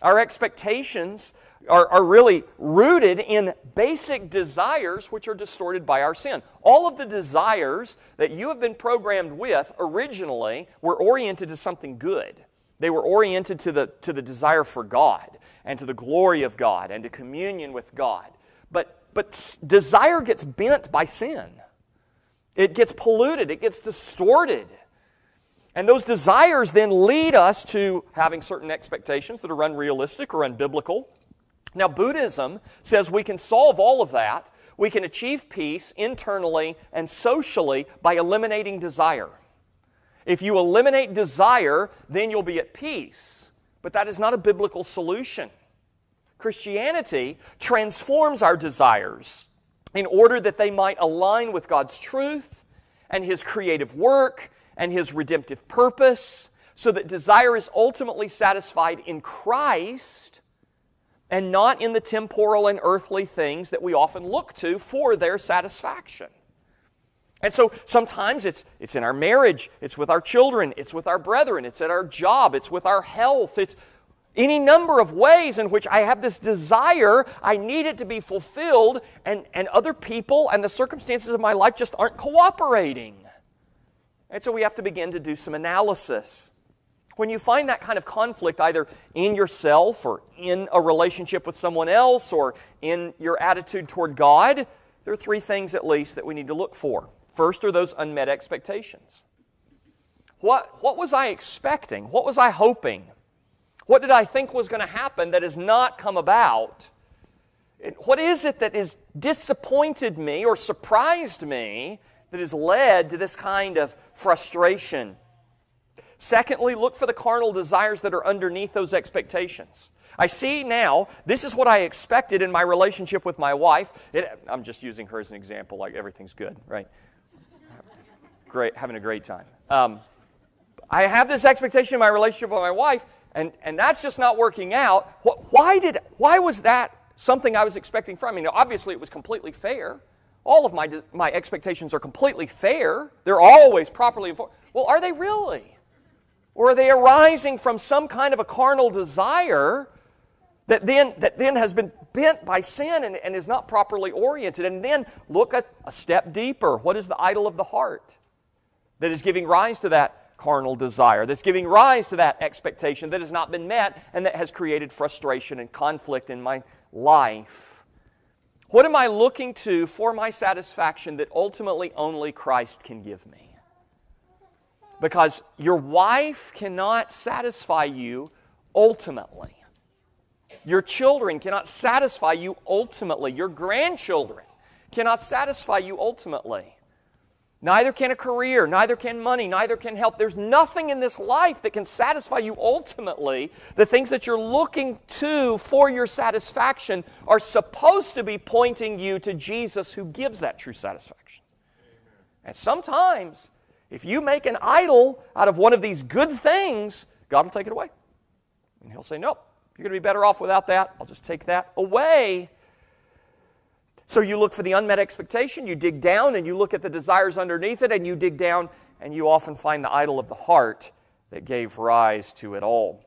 Our 0.00 0.18
expectations 0.18 1.34
are, 1.68 1.88
are 1.88 2.04
really 2.04 2.44
rooted 2.58 3.20
in 3.20 3.54
basic 3.74 4.30
desires 4.30 5.12
which 5.12 5.28
are 5.28 5.34
distorted 5.34 5.86
by 5.86 6.02
our 6.02 6.14
sin. 6.14 6.42
All 6.62 6.88
of 6.88 6.96
the 6.96 7.06
desires 7.06 7.96
that 8.16 8.30
you 8.30 8.48
have 8.48 8.60
been 8.60 8.74
programmed 8.74 9.32
with 9.32 9.72
originally 9.78 10.68
were 10.82 10.96
oriented 10.96 11.48
to 11.48 11.56
something 11.56 11.98
good. 11.98 12.44
They 12.80 12.90
were 12.90 13.02
oriented 13.02 13.58
to 13.60 13.72
the, 13.72 13.90
to 14.02 14.12
the 14.12 14.22
desire 14.22 14.64
for 14.64 14.84
God 14.84 15.38
and 15.64 15.78
to 15.78 15.86
the 15.86 15.94
glory 15.94 16.42
of 16.42 16.56
God 16.56 16.90
and 16.90 17.02
to 17.04 17.10
communion 17.10 17.72
with 17.72 17.94
God. 17.94 18.26
But, 18.70 19.02
but 19.14 19.58
desire 19.66 20.20
gets 20.20 20.44
bent 20.44 20.90
by 20.92 21.04
sin, 21.04 21.50
it 22.54 22.74
gets 22.74 22.92
polluted, 22.92 23.50
it 23.50 23.60
gets 23.60 23.80
distorted. 23.80 24.66
And 25.74 25.88
those 25.88 26.02
desires 26.02 26.72
then 26.72 27.06
lead 27.06 27.36
us 27.36 27.62
to 27.66 28.02
having 28.12 28.42
certain 28.42 28.70
expectations 28.70 29.40
that 29.42 29.50
are 29.50 29.62
unrealistic 29.62 30.34
or 30.34 30.40
unbiblical. 30.40 31.04
Now, 31.74 31.88
Buddhism 31.88 32.60
says 32.82 33.10
we 33.10 33.22
can 33.22 33.38
solve 33.38 33.78
all 33.78 34.02
of 34.02 34.10
that. 34.12 34.50
We 34.76 34.90
can 34.90 35.04
achieve 35.04 35.48
peace 35.48 35.92
internally 35.96 36.76
and 36.92 37.08
socially 37.08 37.86
by 38.00 38.14
eliminating 38.14 38.78
desire. 38.78 39.30
If 40.24 40.42
you 40.42 40.58
eliminate 40.58 41.14
desire, 41.14 41.90
then 42.08 42.30
you'll 42.30 42.42
be 42.42 42.58
at 42.58 42.74
peace. 42.74 43.50
But 43.82 43.92
that 43.92 44.08
is 44.08 44.18
not 44.18 44.34
a 44.34 44.38
biblical 44.38 44.84
solution. 44.84 45.50
Christianity 46.38 47.38
transforms 47.58 48.42
our 48.42 48.56
desires 48.56 49.48
in 49.94 50.06
order 50.06 50.40
that 50.40 50.58
they 50.58 50.70
might 50.70 50.98
align 51.00 51.52
with 51.52 51.66
God's 51.66 51.98
truth 51.98 52.64
and 53.10 53.24
His 53.24 53.42
creative 53.42 53.94
work 53.94 54.50
and 54.76 54.92
His 54.92 55.12
redemptive 55.12 55.66
purpose, 55.66 56.50
so 56.74 56.92
that 56.92 57.08
desire 57.08 57.56
is 57.56 57.68
ultimately 57.74 58.28
satisfied 58.28 59.00
in 59.06 59.20
Christ 59.20 60.37
and 61.30 61.50
not 61.50 61.82
in 61.82 61.92
the 61.92 62.00
temporal 62.00 62.66
and 62.66 62.80
earthly 62.82 63.24
things 63.24 63.70
that 63.70 63.82
we 63.82 63.94
often 63.94 64.26
look 64.26 64.52
to 64.54 64.78
for 64.78 65.16
their 65.16 65.38
satisfaction. 65.38 66.28
And 67.40 67.54
so 67.54 67.70
sometimes 67.84 68.44
it's, 68.44 68.64
it's 68.80 68.96
in 68.96 69.04
our 69.04 69.12
marriage, 69.12 69.70
it's 69.80 69.96
with 69.96 70.10
our 70.10 70.20
children, 70.20 70.74
it's 70.76 70.92
with 70.92 71.06
our 71.06 71.18
brethren, 71.18 71.64
it's 71.64 71.80
at 71.80 71.90
our 71.90 72.04
job, 72.04 72.54
it's 72.54 72.70
with 72.70 72.84
our 72.84 73.02
health, 73.02 73.58
it's 73.58 73.76
any 74.34 74.58
number 74.58 75.00
of 75.00 75.12
ways 75.12 75.58
in 75.58 75.70
which 75.70 75.86
I 75.88 76.00
have 76.00 76.22
this 76.22 76.38
desire, 76.38 77.24
I 77.42 77.56
need 77.56 77.86
it 77.86 77.98
to 77.98 78.04
be 78.04 78.20
fulfilled, 78.20 79.00
and, 79.24 79.44
and 79.54 79.68
other 79.68 79.92
people 79.92 80.48
and 80.50 80.62
the 80.62 80.68
circumstances 80.68 81.32
of 81.32 81.40
my 81.40 81.52
life 81.52 81.76
just 81.76 81.94
aren't 81.98 82.16
cooperating. 82.16 83.16
And 84.30 84.42
so 84.42 84.52
we 84.52 84.62
have 84.62 84.74
to 84.76 84.82
begin 84.82 85.12
to 85.12 85.20
do 85.20 85.34
some 85.34 85.54
analysis. 85.54 86.52
When 87.18 87.30
you 87.30 87.40
find 87.40 87.68
that 87.68 87.80
kind 87.80 87.98
of 87.98 88.04
conflict, 88.04 88.60
either 88.60 88.86
in 89.12 89.34
yourself 89.34 90.06
or 90.06 90.22
in 90.38 90.68
a 90.72 90.80
relationship 90.80 91.48
with 91.48 91.56
someone 91.56 91.88
else 91.88 92.32
or 92.32 92.54
in 92.80 93.12
your 93.18 93.42
attitude 93.42 93.88
toward 93.88 94.14
God, 94.14 94.68
there 95.02 95.12
are 95.12 95.16
three 95.16 95.40
things 95.40 95.74
at 95.74 95.84
least 95.84 96.14
that 96.14 96.24
we 96.24 96.32
need 96.32 96.46
to 96.46 96.54
look 96.54 96.76
for. 96.76 97.08
First 97.34 97.64
are 97.64 97.72
those 97.72 97.92
unmet 97.98 98.28
expectations. 98.28 99.24
What, 100.38 100.80
what 100.80 100.96
was 100.96 101.12
I 101.12 101.26
expecting? 101.26 102.04
What 102.12 102.24
was 102.24 102.38
I 102.38 102.50
hoping? 102.50 103.08
What 103.86 104.00
did 104.00 104.12
I 104.12 104.24
think 104.24 104.54
was 104.54 104.68
going 104.68 104.82
to 104.82 104.86
happen 104.86 105.32
that 105.32 105.42
has 105.42 105.56
not 105.56 105.98
come 105.98 106.16
about? 106.16 106.88
What 108.04 108.20
is 108.20 108.44
it 108.44 108.60
that 108.60 108.76
has 108.76 108.96
disappointed 109.18 110.18
me 110.18 110.44
or 110.44 110.54
surprised 110.54 111.42
me 111.42 111.98
that 112.30 112.38
has 112.38 112.54
led 112.54 113.10
to 113.10 113.16
this 113.16 113.34
kind 113.34 113.76
of 113.76 113.96
frustration? 114.14 115.16
Secondly, 116.18 116.74
look 116.74 116.96
for 116.96 117.06
the 117.06 117.12
carnal 117.12 117.52
desires 117.52 118.00
that 118.00 118.12
are 118.12 118.26
underneath 118.26 118.72
those 118.72 118.92
expectations. 118.92 119.90
I 120.18 120.26
see 120.26 120.64
now, 120.64 121.06
this 121.26 121.44
is 121.44 121.54
what 121.54 121.68
I 121.68 121.82
expected 121.82 122.42
in 122.42 122.50
my 122.50 122.62
relationship 122.62 123.24
with 123.24 123.38
my 123.38 123.54
wife. 123.54 123.92
It, 124.12 124.28
I'm 124.48 124.64
just 124.64 124.82
using 124.82 125.06
her 125.06 125.20
as 125.20 125.30
an 125.30 125.36
example, 125.36 125.78
like 125.78 125.94
everything's 125.94 126.34
good, 126.34 126.56
right? 126.66 126.88
Great, 128.48 128.76
having 128.76 128.96
a 128.96 129.00
great 129.00 129.22
time. 129.22 129.44
Um, 129.70 130.00
I 130.90 131.02
have 131.02 131.28
this 131.28 131.44
expectation 131.44 131.94
in 131.94 132.00
my 132.00 132.08
relationship 132.08 132.50
with 132.50 132.60
my 132.60 132.70
wife, 132.72 133.04
and, 133.32 133.52
and 133.62 133.78
that's 133.78 134.02
just 134.02 134.18
not 134.18 134.36
working 134.36 134.74
out. 134.74 135.18
Why, 135.22 135.78
did, 135.78 135.98
why 136.16 136.40
was 136.40 136.62
that 136.62 136.96
something 137.14 137.54
I 137.54 137.62
was 137.62 137.76
expecting 137.76 138.16
from 138.16 138.34
me? 138.34 138.42
Now, 138.42 138.50
obviously, 138.54 138.94
it 138.94 139.00
was 139.00 139.10
completely 139.10 139.52
fair. 139.52 140.00
All 140.42 140.66
of 140.66 140.72
my, 140.72 140.90
my 141.12 141.30
expectations 141.30 141.94
are 141.94 142.00
completely 142.00 142.48
fair, 142.48 143.12
they're 143.22 143.40
always 143.40 143.88
properly 143.88 144.30
informed. 144.30 144.52
Well, 144.72 144.86
are 144.86 145.00
they 145.00 145.12
really? 145.12 145.76
Or 146.58 146.70
are 146.70 146.74
they 146.74 146.90
arising 146.90 147.56
from 147.56 147.78
some 147.78 148.08
kind 148.08 148.34
of 148.34 148.40
a 148.40 148.44
carnal 148.44 148.90
desire 148.90 149.88
that 150.66 150.84
then, 150.84 151.14
that 151.18 151.38
then 151.38 151.54
has 151.54 151.72
been 151.72 151.92
bent 152.12 152.44
by 152.44 152.62
sin 152.62 153.04
and, 153.04 153.14
and 153.14 153.36
is 153.36 153.46
not 153.46 153.68
properly 153.68 154.10
oriented? 154.10 154.64
And 154.64 154.84
then 154.84 155.06
look 155.28 155.54
at 155.54 155.68
a 155.84 155.92
step 155.92 156.32
deeper. 156.32 156.76
What 156.76 156.96
is 156.96 157.06
the 157.06 157.14
idol 157.16 157.46
of 157.46 157.56
the 157.56 157.62
heart 157.62 158.18
that 158.98 159.12
is 159.12 159.22
giving 159.22 159.46
rise 159.46 159.78
to 159.78 159.88
that 159.90 160.32
carnal 160.36 160.74
desire, 160.74 161.26
that's 161.26 161.42
giving 161.42 161.64
rise 161.64 162.08
to 162.08 162.16
that 162.16 162.36
expectation 162.40 163.10
that 163.10 163.20
has 163.20 163.30
not 163.30 163.52
been 163.52 163.68
met 163.68 164.02
and 164.12 164.26
that 164.26 164.34
has 164.34 164.50
created 164.50 164.92
frustration 164.92 165.60
and 165.60 165.70
conflict 165.70 166.28
in 166.28 166.42
my 166.42 166.60
life. 166.92 167.84
What 168.70 168.84
am 168.84 168.96
I 168.96 169.06
looking 169.06 169.54
to 169.54 169.86
for 169.86 170.12
my 170.12 170.30
satisfaction 170.30 171.18
that 171.18 171.28
ultimately 171.32 171.92
only 171.94 172.32
Christ 172.32 172.82
can 172.82 173.00
give 173.00 173.24
me? 173.26 173.47
Because 175.00 175.42
your 175.56 175.76
wife 175.76 176.52
cannot 176.54 177.12
satisfy 177.12 177.84
you 177.84 178.30
ultimately. 178.74 179.54
Your 180.64 180.82
children 180.82 181.38
cannot 181.38 181.66
satisfy 181.66 182.32
you 182.32 182.56
ultimately. 182.66 183.32
Your 183.32 183.48
grandchildren 183.48 184.44
cannot 184.90 185.22
satisfy 185.22 185.78
you 185.78 186.00
ultimately. 186.00 186.74
Neither 187.60 187.92
can 187.92 188.12
a 188.12 188.16
career, 188.16 188.68
neither 188.68 188.94
can 188.94 189.20
money, 189.20 189.48
neither 189.48 189.76
can 189.76 189.96
health. 189.96 190.14
There's 190.16 190.36
nothing 190.36 190.90
in 190.90 191.00
this 191.00 191.18
life 191.18 191.60
that 191.62 191.72
can 191.72 191.84
satisfy 191.84 192.38
you 192.38 192.54
ultimately. 192.56 193.50
The 193.74 193.84
things 193.84 194.10
that 194.10 194.28
you're 194.28 194.38
looking 194.38 195.00
to 195.08 195.58
for 195.58 195.90
your 195.90 196.06
satisfaction 196.06 197.02
are 197.26 197.40
supposed 197.40 198.14
to 198.14 198.22
be 198.22 198.38
pointing 198.38 199.00
you 199.00 199.18
to 199.20 199.34
Jesus 199.34 199.92
who 199.92 200.04
gives 200.04 200.38
that 200.38 200.58
true 200.58 200.72
satisfaction. 200.72 201.42
And 202.44 202.54
sometimes, 202.54 203.50
if 203.90 204.04
you 204.04 204.20
make 204.20 204.46
an 204.46 204.58
idol 204.60 205.22
out 205.34 205.48
of 205.48 205.58
one 205.58 205.72
of 205.72 205.82
these 205.82 206.02
good 206.02 206.30
things, 206.30 207.06
God 207.28 207.46
will 207.46 207.50
take 207.50 207.66
it 207.66 207.72
away. 207.72 207.90
And 208.82 208.92
He'll 208.92 209.02
say, 209.02 209.18
Nope, 209.18 209.44
you're 209.76 209.84
going 209.84 209.92
to 209.92 210.00
be 210.00 210.02
better 210.02 210.24
off 210.24 210.40
without 210.40 210.66
that. 210.66 210.94
I'll 211.00 211.06
just 211.06 211.24
take 211.24 211.46
that 211.46 211.72
away. 211.76 212.50
So 214.06 214.20
you 214.20 214.38
look 214.38 214.54
for 214.54 214.62
the 214.62 214.72
unmet 214.72 214.98
expectation, 214.98 215.66
you 215.66 215.74
dig 215.74 216.00
down 216.00 216.34
and 216.34 216.46
you 216.46 216.56
look 216.56 216.72
at 216.72 216.80
the 216.80 216.88
desires 216.88 217.36
underneath 217.36 217.82
it, 217.82 217.92
and 217.92 218.06
you 218.06 218.16
dig 218.16 218.38
down 218.38 218.70
and 219.00 219.14
you 219.14 219.28
often 219.28 219.54
find 219.54 219.84
the 219.84 219.92
idol 219.92 220.18
of 220.18 220.28
the 220.28 220.34
heart 220.34 220.92
that 221.30 221.44
gave 221.44 221.78
rise 221.78 222.32
to 222.34 222.54
it 222.54 222.62
all. 222.62 223.04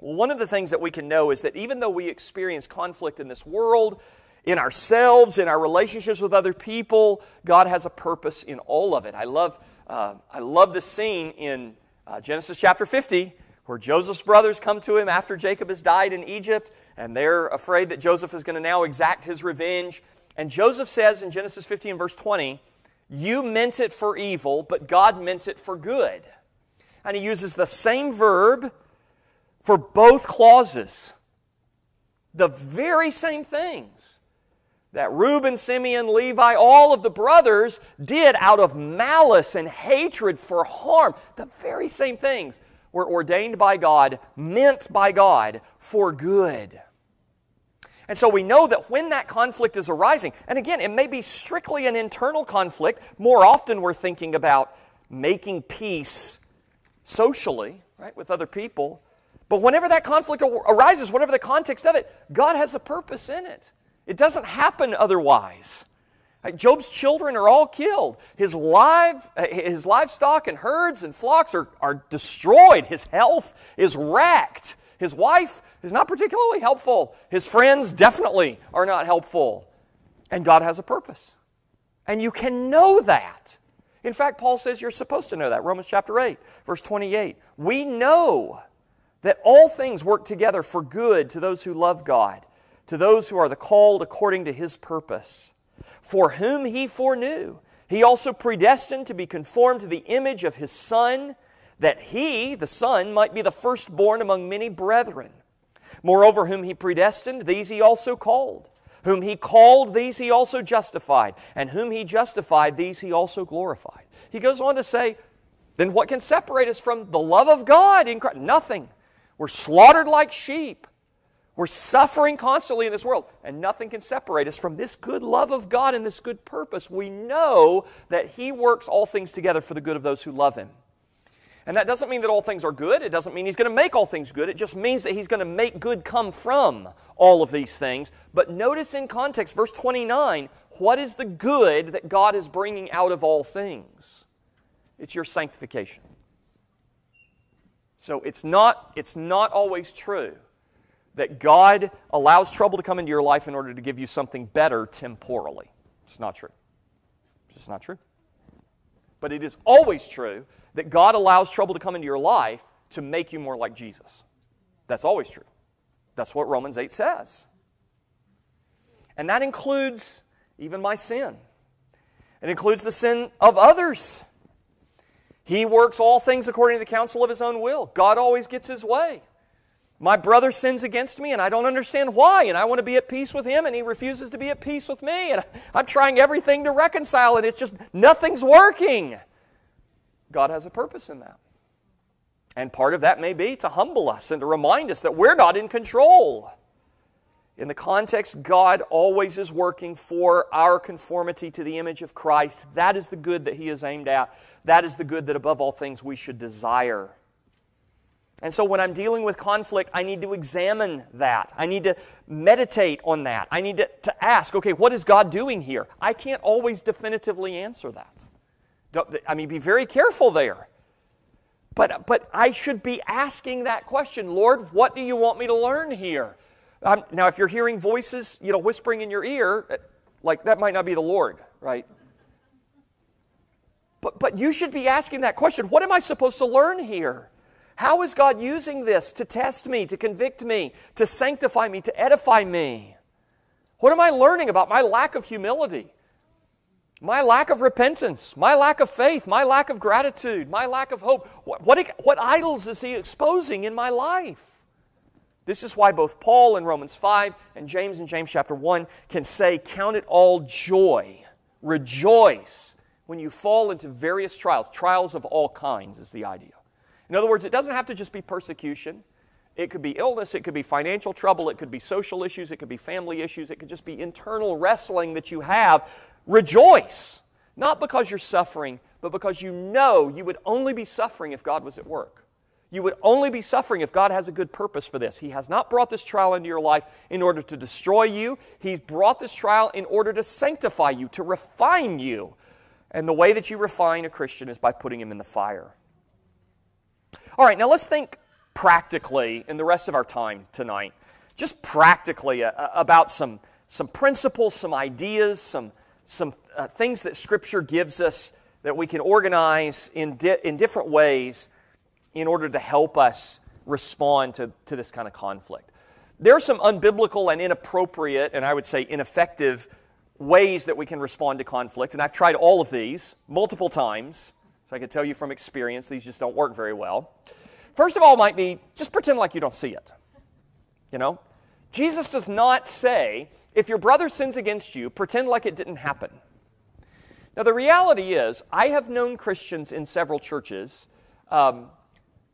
Well, 0.00 0.14
one 0.14 0.30
of 0.30 0.38
the 0.38 0.46
things 0.46 0.70
that 0.70 0.80
we 0.80 0.90
can 0.90 1.08
know 1.08 1.30
is 1.30 1.42
that 1.42 1.56
even 1.56 1.80
though 1.80 1.90
we 1.90 2.08
experience 2.08 2.66
conflict 2.66 3.20
in 3.20 3.28
this 3.28 3.46
world, 3.46 4.00
in 4.44 4.58
ourselves, 4.58 5.38
in 5.38 5.48
our 5.48 5.58
relationships 5.58 6.20
with 6.20 6.32
other 6.32 6.52
people, 6.52 7.22
God 7.44 7.66
has 7.66 7.86
a 7.86 7.90
purpose 7.90 8.42
in 8.42 8.58
all 8.60 8.94
of 8.94 9.06
it. 9.06 9.14
I 9.14 9.24
love, 9.24 9.58
uh, 9.88 10.14
I 10.32 10.40
love 10.40 10.74
the 10.74 10.80
scene 10.80 11.30
in 11.32 11.74
uh, 12.06 12.20
Genesis 12.20 12.60
chapter 12.60 12.84
50 12.86 13.34
where 13.68 13.78
Joseph's 13.78 14.22
brothers 14.22 14.60
come 14.60 14.80
to 14.80 14.96
him 14.96 15.10
after 15.10 15.36
Jacob 15.36 15.68
has 15.68 15.82
died 15.82 16.14
in 16.14 16.24
Egypt, 16.24 16.70
and 16.96 17.14
they're 17.14 17.48
afraid 17.48 17.90
that 17.90 18.00
Joseph 18.00 18.32
is 18.32 18.42
going 18.42 18.54
to 18.54 18.62
now 18.62 18.84
exact 18.84 19.24
his 19.24 19.44
revenge. 19.44 20.02
And 20.38 20.50
Joseph 20.50 20.88
says 20.88 21.22
in 21.22 21.30
Genesis 21.30 21.66
15, 21.66 21.98
verse 21.98 22.16
20, 22.16 22.62
You 23.10 23.42
meant 23.42 23.78
it 23.78 23.92
for 23.92 24.16
evil, 24.16 24.62
but 24.62 24.88
God 24.88 25.20
meant 25.20 25.48
it 25.48 25.58
for 25.58 25.76
good. 25.76 26.22
And 27.04 27.14
he 27.14 27.22
uses 27.22 27.56
the 27.56 27.66
same 27.66 28.10
verb 28.10 28.72
for 29.64 29.76
both 29.76 30.26
clauses. 30.26 31.12
The 32.32 32.48
very 32.48 33.10
same 33.10 33.44
things 33.44 34.17
that 34.98 35.12
Reuben, 35.12 35.56
Simeon, 35.56 36.12
Levi, 36.12 36.54
all 36.56 36.92
of 36.92 37.04
the 37.04 37.10
brothers 37.10 37.78
did 38.04 38.34
out 38.40 38.58
of 38.58 38.74
malice 38.74 39.54
and 39.54 39.68
hatred 39.68 40.40
for 40.40 40.64
harm. 40.64 41.14
The 41.36 41.46
very 41.46 41.88
same 41.88 42.16
things 42.16 42.58
were 42.90 43.08
ordained 43.08 43.58
by 43.58 43.76
God, 43.76 44.18
meant 44.34 44.92
by 44.92 45.12
God 45.12 45.60
for 45.78 46.10
good. 46.10 46.80
And 48.08 48.18
so 48.18 48.28
we 48.28 48.42
know 48.42 48.66
that 48.66 48.90
when 48.90 49.10
that 49.10 49.28
conflict 49.28 49.76
is 49.76 49.88
arising, 49.88 50.32
and 50.48 50.58
again, 50.58 50.80
it 50.80 50.90
may 50.90 51.06
be 51.06 51.22
strictly 51.22 51.86
an 51.86 51.94
internal 51.94 52.44
conflict, 52.44 53.00
more 53.18 53.44
often 53.44 53.80
we're 53.80 53.94
thinking 53.94 54.34
about 54.34 54.76
making 55.08 55.62
peace 55.62 56.40
socially, 57.04 57.82
right, 57.98 58.16
with 58.16 58.32
other 58.32 58.48
people. 58.48 59.00
But 59.48 59.62
whenever 59.62 59.88
that 59.90 60.02
conflict 60.02 60.42
arises, 60.42 61.12
whatever 61.12 61.30
the 61.30 61.38
context 61.38 61.86
of 61.86 61.94
it, 61.94 62.12
God 62.32 62.56
has 62.56 62.74
a 62.74 62.80
purpose 62.80 63.28
in 63.28 63.46
it. 63.46 63.70
It 64.08 64.16
doesn't 64.16 64.46
happen 64.46 64.94
otherwise. 64.94 65.84
Uh, 66.42 66.50
Job's 66.50 66.88
children 66.88 67.36
are 67.36 67.46
all 67.46 67.66
killed. 67.66 68.16
His, 68.36 68.54
live, 68.54 69.28
uh, 69.36 69.46
his 69.52 69.84
livestock 69.84 70.48
and 70.48 70.56
herds 70.56 71.04
and 71.04 71.14
flocks 71.14 71.54
are, 71.54 71.68
are 71.80 72.02
destroyed. 72.08 72.86
His 72.86 73.04
health 73.04 73.52
is 73.76 73.96
wrecked. 73.96 74.76
His 74.98 75.14
wife 75.14 75.60
is 75.82 75.92
not 75.92 76.08
particularly 76.08 76.60
helpful. 76.60 77.14
His 77.30 77.46
friends 77.46 77.92
definitely 77.92 78.58
are 78.72 78.86
not 78.86 79.04
helpful. 79.04 79.68
And 80.30 80.42
God 80.42 80.62
has 80.62 80.78
a 80.78 80.82
purpose. 80.82 81.34
And 82.06 82.22
you 82.22 82.30
can 82.30 82.70
know 82.70 83.02
that. 83.02 83.58
In 84.02 84.14
fact, 84.14 84.38
Paul 84.38 84.56
says 84.56 84.80
you're 84.80 84.90
supposed 84.90 85.30
to 85.30 85.36
know 85.36 85.50
that. 85.50 85.64
Romans 85.64 85.86
chapter 85.86 86.18
8, 86.18 86.38
verse 86.64 86.80
28. 86.80 87.36
We 87.58 87.84
know 87.84 88.62
that 89.20 89.38
all 89.44 89.68
things 89.68 90.02
work 90.02 90.24
together 90.24 90.62
for 90.62 90.80
good 90.80 91.28
to 91.30 91.40
those 91.40 91.62
who 91.62 91.74
love 91.74 92.04
God, 92.04 92.46
to 92.88 92.96
those 92.96 93.28
who 93.28 93.38
are 93.38 93.48
the 93.48 93.56
called 93.56 94.02
according 94.02 94.44
to 94.46 94.52
his 94.52 94.76
purpose. 94.76 95.54
For 96.02 96.30
whom 96.30 96.64
he 96.64 96.86
foreknew, 96.86 97.58
he 97.88 98.02
also 98.02 98.32
predestined 98.32 99.06
to 99.06 99.14
be 99.14 99.26
conformed 99.26 99.80
to 99.80 99.86
the 99.86 100.04
image 100.06 100.44
of 100.44 100.56
his 100.56 100.70
Son, 100.70 101.36
that 101.78 102.00
he, 102.00 102.54
the 102.54 102.66
Son, 102.66 103.12
might 103.12 103.32
be 103.32 103.42
the 103.42 103.52
firstborn 103.52 104.20
among 104.20 104.48
many 104.48 104.68
brethren. 104.68 105.30
Moreover, 106.02 106.46
whom 106.46 106.62
he 106.62 106.74
predestined, 106.74 107.42
these 107.46 107.68
he 107.68 107.80
also 107.80 108.16
called. 108.16 108.68
Whom 109.04 109.22
he 109.22 109.36
called, 109.36 109.94
these 109.94 110.18
he 110.18 110.30
also 110.30 110.60
justified. 110.60 111.34
And 111.54 111.70
whom 111.70 111.90
he 111.90 112.04
justified, 112.04 112.76
these 112.76 113.00
he 113.00 113.12
also 113.12 113.44
glorified. 113.44 114.04
He 114.30 114.40
goes 114.40 114.60
on 114.60 114.74
to 114.76 114.82
say, 114.82 115.16
then 115.76 115.92
what 115.92 116.08
can 116.08 116.20
separate 116.20 116.68
us 116.68 116.80
from 116.80 117.10
the 117.10 117.20
love 117.20 117.48
of 117.48 117.64
God 117.64 118.08
in 118.08 118.18
Christ? 118.18 118.36
Nothing. 118.36 118.88
We're 119.38 119.48
slaughtered 119.48 120.08
like 120.08 120.32
sheep. 120.32 120.86
We're 121.58 121.66
suffering 121.66 122.36
constantly 122.36 122.86
in 122.86 122.92
this 122.92 123.04
world, 123.04 123.24
and 123.42 123.60
nothing 123.60 123.90
can 123.90 124.00
separate 124.00 124.46
us 124.46 124.56
from 124.56 124.76
this 124.76 124.94
good 124.94 125.24
love 125.24 125.50
of 125.50 125.68
God 125.68 125.92
and 125.92 126.06
this 126.06 126.20
good 126.20 126.44
purpose. 126.44 126.88
We 126.88 127.10
know 127.10 127.84
that 128.10 128.26
He 128.28 128.52
works 128.52 128.86
all 128.86 129.06
things 129.06 129.32
together 129.32 129.60
for 129.60 129.74
the 129.74 129.80
good 129.80 129.96
of 129.96 130.04
those 130.04 130.22
who 130.22 130.30
love 130.30 130.54
Him. 130.54 130.68
And 131.66 131.76
that 131.76 131.88
doesn't 131.88 132.08
mean 132.08 132.20
that 132.20 132.30
all 132.30 132.42
things 132.42 132.64
are 132.64 132.70
good. 132.70 133.02
It 133.02 133.08
doesn't 133.08 133.34
mean 133.34 133.44
He's 133.44 133.56
going 133.56 133.68
to 133.68 133.74
make 133.74 133.96
all 133.96 134.06
things 134.06 134.30
good. 134.30 134.48
It 134.48 134.56
just 134.56 134.76
means 134.76 135.02
that 135.02 135.14
He's 135.14 135.26
going 135.26 135.40
to 135.40 135.44
make 135.44 135.80
good 135.80 136.04
come 136.04 136.30
from 136.30 136.90
all 137.16 137.42
of 137.42 137.50
these 137.50 137.76
things. 137.76 138.12
But 138.32 138.52
notice 138.52 138.94
in 138.94 139.08
context, 139.08 139.56
verse 139.56 139.72
29, 139.72 140.50
what 140.78 141.00
is 141.00 141.16
the 141.16 141.24
good 141.24 141.88
that 141.88 142.08
God 142.08 142.36
is 142.36 142.46
bringing 142.46 142.88
out 142.92 143.10
of 143.10 143.24
all 143.24 143.42
things? 143.42 144.26
It's 144.96 145.16
your 145.16 145.24
sanctification. 145.24 146.04
So 147.96 148.20
it's 148.20 148.44
not, 148.44 148.92
it's 148.94 149.16
not 149.16 149.50
always 149.50 149.92
true 149.92 150.36
that 151.18 151.40
God 151.40 151.90
allows 152.10 152.50
trouble 152.50 152.78
to 152.78 152.82
come 152.82 152.98
into 152.98 153.10
your 153.10 153.22
life 153.22 153.48
in 153.48 153.54
order 153.54 153.74
to 153.74 153.80
give 153.80 153.98
you 153.98 154.06
something 154.06 154.46
better 154.46 154.86
temporally. 154.86 155.70
It's 156.04 156.20
not 156.20 156.34
true. 156.34 156.50
It's 157.48 157.56
just 157.56 157.68
not 157.68 157.82
true. 157.82 157.98
But 159.20 159.32
it 159.32 159.42
is 159.42 159.56
always 159.64 160.06
true 160.06 160.46
that 160.74 160.90
God 160.90 161.14
allows 161.14 161.50
trouble 161.50 161.74
to 161.74 161.80
come 161.80 161.96
into 161.96 162.06
your 162.06 162.18
life 162.18 162.62
to 162.90 163.02
make 163.02 163.32
you 163.32 163.40
more 163.40 163.56
like 163.56 163.74
Jesus. 163.74 164.24
That's 164.86 165.04
always 165.04 165.28
true. 165.28 165.44
That's 166.14 166.34
what 166.34 166.48
Romans 166.48 166.78
8 166.78 166.90
says. 166.92 167.48
And 169.16 169.28
that 169.28 169.42
includes 169.42 170.22
even 170.56 170.80
my 170.80 170.94
sin. 170.94 171.36
It 172.40 172.48
includes 172.48 172.84
the 172.84 172.92
sin 172.92 173.32
of 173.40 173.58
others. 173.58 174.22
He 175.42 175.66
works 175.66 175.98
all 175.98 176.20
things 176.20 176.46
according 176.46 176.76
to 176.76 176.80
the 176.80 176.90
counsel 176.90 177.24
of 177.24 177.30
His 177.30 177.42
own 177.42 177.60
will. 177.60 177.86
God 177.86 178.18
always 178.18 178.46
gets 178.46 178.68
His 178.68 178.84
way. 178.84 179.22
My 180.00 180.16
brother 180.16 180.52
sins 180.52 180.84
against 180.84 181.18
me 181.18 181.32
and 181.32 181.42
I 181.42 181.48
don't 181.48 181.66
understand 181.66 182.14
why, 182.14 182.44
and 182.44 182.56
I 182.56 182.64
want 182.66 182.78
to 182.78 182.84
be 182.84 182.96
at 182.96 183.08
peace 183.08 183.34
with 183.34 183.44
him 183.44 183.66
and 183.66 183.74
he 183.74 183.82
refuses 183.82 184.30
to 184.30 184.38
be 184.38 184.48
at 184.48 184.60
peace 184.60 184.88
with 184.88 185.02
me, 185.02 185.32
and 185.32 185.42
I'm 185.74 185.86
trying 185.86 186.18
everything 186.18 186.64
to 186.64 186.70
reconcile, 186.70 187.36
and 187.36 187.44
it's 187.44 187.58
just 187.58 187.74
nothing's 187.92 188.44
working. 188.44 189.18
God 190.30 190.50
has 190.50 190.66
a 190.66 190.70
purpose 190.70 191.08
in 191.08 191.20
that. 191.20 191.38
And 192.54 192.72
part 192.72 192.94
of 192.94 193.00
that 193.02 193.20
may 193.20 193.34
be 193.34 193.56
to 193.56 193.68
humble 193.68 194.08
us 194.08 194.30
and 194.30 194.40
to 194.40 194.46
remind 194.46 194.90
us 194.90 195.00
that 195.00 195.14
we're 195.14 195.36
not 195.36 195.56
in 195.56 195.68
control. 195.68 196.52
In 197.56 197.66
the 197.66 197.74
context, 197.74 198.42
God 198.42 198.82
always 198.88 199.36
is 199.36 199.50
working 199.50 199.96
for 199.96 200.46
our 200.52 200.78
conformity 200.78 201.50
to 201.52 201.64
the 201.64 201.78
image 201.78 202.02
of 202.02 202.14
Christ. 202.14 202.66
That 202.74 202.96
is 202.96 203.08
the 203.08 203.16
good 203.16 203.44
that 203.46 203.54
He 203.54 203.68
is 203.68 203.82
aimed 203.82 204.06
at. 204.06 204.32
That 204.64 204.84
is 204.84 204.94
the 204.94 205.04
good 205.04 205.26
that 205.26 205.34
above 205.34 205.60
all 205.60 205.72
things 205.72 206.04
we 206.04 206.14
should 206.14 206.38
desire. 206.38 207.10
And 208.40 208.54
so 208.54 208.64
when 208.64 208.78
I'm 208.78 208.92
dealing 208.92 209.24
with 209.24 209.36
conflict, 209.36 209.90
I 209.92 210.04
need 210.04 210.22
to 210.22 210.32
examine 210.32 211.02
that. 211.14 211.52
I 211.56 211.66
need 211.66 211.82
to 211.84 211.96
meditate 212.28 213.00
on 213.04 213.24
that. 213.24 213.48
I 213.50 213.60
need 213.60 213.78
to, 213.78 213.90
to 214.02 214.24
ask, 214.24 214.54
okay, 214.54 214.72
what 214.72 214.92
is 214.92 215.02
God 215.02 215.30
doing 215.30 215.60
here? 215.60 215.88
I 216.00 216.12
can't 216.12 216.40
always 216.42 216.80
definitively 216.80 217.56
answer 217.56 217.90
that. 217.92 218.26
I 219.26 219.34
mean, 219.34 219.48
be 219.48 219.58
very 219.58 219.86
careful 219.86 220.30
there. 220.30 220.68
But, 221.74 222.06
but 222.06 222.28
I 222.32 222.50
should 222.50 222.82
be 222.82 223.00
asking 223.06 223.64
that 223.64 223.86
question 223.86 224.34
Lord, 224.34 224.72
what 224.72 224.94
do 224.96 225.00
you 225.00 225.14
want 225.14 225.38
me 225.38 225.46
to 225.46 225.54
learn 225.54 225.90
here? 225.90 226.36
Um, 226.82 227.04
now, 227.12 227.26
if 227.26 227.38
you're 227.38 227.48
hearing 227.48 227.78
voices, 227.78 228.38
you 228.42 228.52
know, 228.52 228.58
whispering 228.58 229.00
in 229.00 229.10
your 229.10 229.24
ear, 229.24 229.66
uh, 229.70 229.76
like 230.22 230.44
that 230.44 230.58
might 230.58 230.74
not 230.74 230.84
be 230.84 230.94
the 230.94 231.00
Lord, 231.00 231.38
right? 231.60 231.86
But, 234.00 234.18
but 234.18 234.38
you 234.38 234.52
should 234.52 234.70
be 234.70 234.88
asking 234.88 235.22
that 235.22 235.36
question 235.36 235.68
What 235.68 235.82
am 235.82 235.92
I 235.92 235.98
supposed 235.98 236.38
to 236.38 236.46
learn 236.46 236.78
here? 236.78 237.30
How 237.78 238.02
is 238.02 238.12
God 238.12 238.42
using 238.42 238.84
this 238.84 239.12
to 239.12 239.24
test 239.24 239.68
me, 239.68 239.86
to 239.86 239.96
convict 239.96 240.44
me, 240.44 240.72
to 240.96 241.06
sanctify 241.06 241.68
me, 241.68 241.80
to 241.82 241.96
edify 241.96 242.42
me? 242.42 242.96
What 243.78 243.92
am 243.92 244.00
I 244.00 244.10
learning 244.10 244.48
about 244.48 244.68
my 244.68 244.80
lack 244.80 245.14
of 245.14 245.24
humility, 245.24 245.86
my 247.00 247.22
lack 247.22 247.50
of 247.50 247.62
repentance, 247.62 248.36
my 248.36 248.56
lack 248.56 248.80
of 248.80 248.90
faith, 248.90 249.28
my 249.28 249.44
lack 249.44 249.70
of 249.70 249.78
gratitude, 249.78 250.50
my 250.50 250.66
lack 250.66 250.90
of 250.90 251.02
hope? 251.02 251.28
What, 251.44 251.62
what, 251.62 251.78
what 252.02 252.18
idols 252.20 252.66
is 252.66 252.80
He 252.80 252.96
exposing 252.96 253.62
in 253.62 253.76
my 253.76 253.90
life? 253.90 254.64
This 255.44 255.62
is 255.62 255.76
why 255.76 255.92
both 255.92 256.18
Paul 256.18 256.56
in 256.56 256.64
Romans 256.64 256.96
5 256.96 257.32
and 257.54 257.68
James 257.68 258.00
in 258.00 258.08
James 258.08 258.32
chapter 258.32 258.56
1 258.56 258.88
can 259.08 259.22
say, 259.22 259.56
Count 259.56 259.94
it 259.94 260.04
all 260.08 260.40
joy, 260.40 261.24
rejoice 261.62 262.74
when 263.06 263.20
you 263.20 263.30
fall 263.30 263.70
into 263.70 263.86
various 263.86 264.36
trials. 264.36 264.68
Trials 264.68 265.14
of 265.14 265.24
all 265.26 265.48
kinds 265.48 266.00
is 266.00 266.10
the 266.10 266.24
idea. 266.24 266.57
In 267.08 267.16
other 267.16 267.28
words, 267.28 267.44
it 267.44 267.52
doesn't 267.52 267.72
have 267.74 267.86
to 267.86 267.94
just 267.94 268.12
be 268.12 268.22
persecution. 268.22 269.02
It 269.56 269.70
could 269.70 269.82
be 269.82 269.90
illness, 269.90 270.36
it 270.36 270.44
could 270.44 270.54
be 270.54 270.62
financial 270.62 271.12
trouble, 271.12 271.50
it 271.50 271.58
could 271.58 271.70
be 271.70 271.80
social 271.80 272.22
issues, 272.22 272.52
it 272.52 272.58
could 272.58 272.68
be 272.68 272.76
family 272.76 273.22
issues, 273.22 273.50
it 273.50 273.58
could 273.58 273.68
just 273.68 273.84
be 273.84 274.00
internal 274.00 274.56
wrestling 274.56 275.14
that 275.14 275.32
you 275.32 275.40
have. 275.40 275.90
Rejoice. 276.26 277.22
Not 277.56 277.80
because 277.80 278.08
you're 278.08 278.18
suffering, 278.18 278.78
but 279.00 279.10
because 279.10 279.42
you 279.42 279.52
know 279.52 280.08
you 280.08 280.24
would 280.24 280.38
only 280.46 280.72
be 280.72 280.84
suffering 280.84 281.32
if 281.32 281.42
God 281.42 281.64
was 281.64 281.76
at 281.76 281.86
work. 281.86 282.24
You 282.70 282.82
would 282.84 282.94
only 283.02 283.30
be 283.30 283.40
suffering 283.40 283.80
if 283.80 283.90
God 283.90 284.10
has 284.10 284.28
a 284.28 284.32
good 284.32 284.52
purpose 284.52 284.86
for 284.86 284.98
this. 284.98 285.18
He 285.18 285.30
has 285.30 285.48
not 285.48 285.70
brought 285.70 285.90
this 285.90 286.04
trial 286.04 286.34
into 286.34 286.48
your 286.48 286.60
life 286.60 286.84
in 287.08 287.22
order 287.22 287.40
to 287.42 287.56
destroy 287.56 288.04
you. 288.04 288.38
He's 288.58 288.78
brought 288.78 289.18
this 289.18 289.32
trial 289.32 289.70
in 289.72 289.86
order 289.86 290.12
to 290.12 290.22
sanctify 290.22 290.90
you, 290.90 291.08
to 291.08 291.22
refine 291.22 291.98
you. 291.98 292.34
And 292.90 293.08
the 293.08 293.12
way 293.14 293.32
that 293.32 293.50
you 293.50 293.56
refine 293.56 294.04
a 294.04 294.10
Christian 294.10 294.48
is 294.48 294.58
by 294.58 294.72
putting 294.72 295.00
him 295.00 295.10
in 295.10 295.18
the 295.18 295.24
fire. 295.24 295.74
All 297.38 297.46
right, 297.46 297.56
now 297.56 297.68
let's 297.68 297.86
think 297.86 298.18
practically 298.52 299.44
in 299.46 299.58
the 299.58 299.64
rest 299.64 299.88
of 299.88 299.94
our 299.94 300.02
time 300.02 300.46
tonight, 300.50 300.92
just 301.36 301.62
practically 301.62 302.42
uh, 302.42 302.50
uh, 302.50 302.70
about 302.74 303.12
some, 303.12 303.38
some 303.68 303.86
principles, 303.86 304.54
some 304.54 304.74
ideas, 304.74 305.40
some, 305.40 305.70
some 306.04 306.34
uh, 306.56 306.66
things 306.66 307.04
that 307.04 307.14
Scripture 307.14 307.62
gives 307.62 308.00
us 308.00 308.32
that 308.64 308.76
we 308.76 308.88
can 308.88 309.00
organize 309.00 309.88
in, 309.94 310.16
di- 310.16 310.38
in 310.42 310.56
different 310.56 310.88
ways 310.88 311.48
in 312.12 312.26
order 312.26 312.48
to 312.48 312.58
help 312.58 312.98
us 312.98 313.38
respond 313.66 314.34
to, 314.34 314.50
to 314.66 314.74
this 314.74 314.90
kind 314.90 315.06
of 315.06 315.14
conflict. 315.14 315.70
There 316.18 316.34
are 316.34 316.40
some 316.40 316.58
unbiblical 316.58 317.32
and 317.32 317.40
inappropriate, 317.40 318.32
and 318.34 318.44
I 318.44 318.52
would 318.52 318.66
say 318.66 318.84
ineffective, 318.90 319.68
ways 320.18 320.64
that 320.64 320.76
we 320.76 320.86
can 320.86 320.98
respond 320.98 321.38
to 321.38 321.44
conflict, 321.44 321.92
and 321.92 322.02
I've 322.02 322.12
tried 322.12 322.34
all 322.34 322.60
of 322.60 322.70
these 322.70 323.14
multiple 323.28 323.68
times. 323.68 324.32
So 324.68 324.76
I 324.76 324.78
can 324.78 324.88
tell 324.88 325.04
you 325.04 325.14
from 325.14 325.30
experience, 325.30 325.88
these 325.88 326.04
just 326.04 326.20
don't 326.20 326.36
work 326.36 326.54
very 326.54 326.74
well. 326.74 327.14
First 327.74 327.96
of 327.96 328.02
all, 328.02 328.16
might 328.16 328.36
be 328.36 328.58
just 328.74 328.92
pretend 328.92 329.18
like 329.18 329.34
you 329.34 329.40
don't 329.40 329.54
see 329.54 329.70
it. 329.70 329.92
You 330.92 330.98
know? 330.98 331.20
Jesus 331.72 332.10
does 332.10 332.28
not 332.28 332.68
say, 332.68 333.30
if 333.54 333.68
your 333.68 333.78
brother 333.78 334.08
sins 334.08 334.36
against 334.36 334.74
you, 334.74 334.90
pretend 334.90 335.28
like 335.28 335.46
it 335.46 335.56
didn't 335.56 335.76
happen. 335.76 336.10
Now, 337.36 337.44
the 337.44 337.54
reality 337.54 338.14
is, 338.14 338.42
I 338.52 338.68
have 338.68 338.90
known 338.90 339.16
Christians 339.16 339.72
in 339.72 339.86
several 339.86 340.18
churches 340.18 340.88
um, 341.30 341.70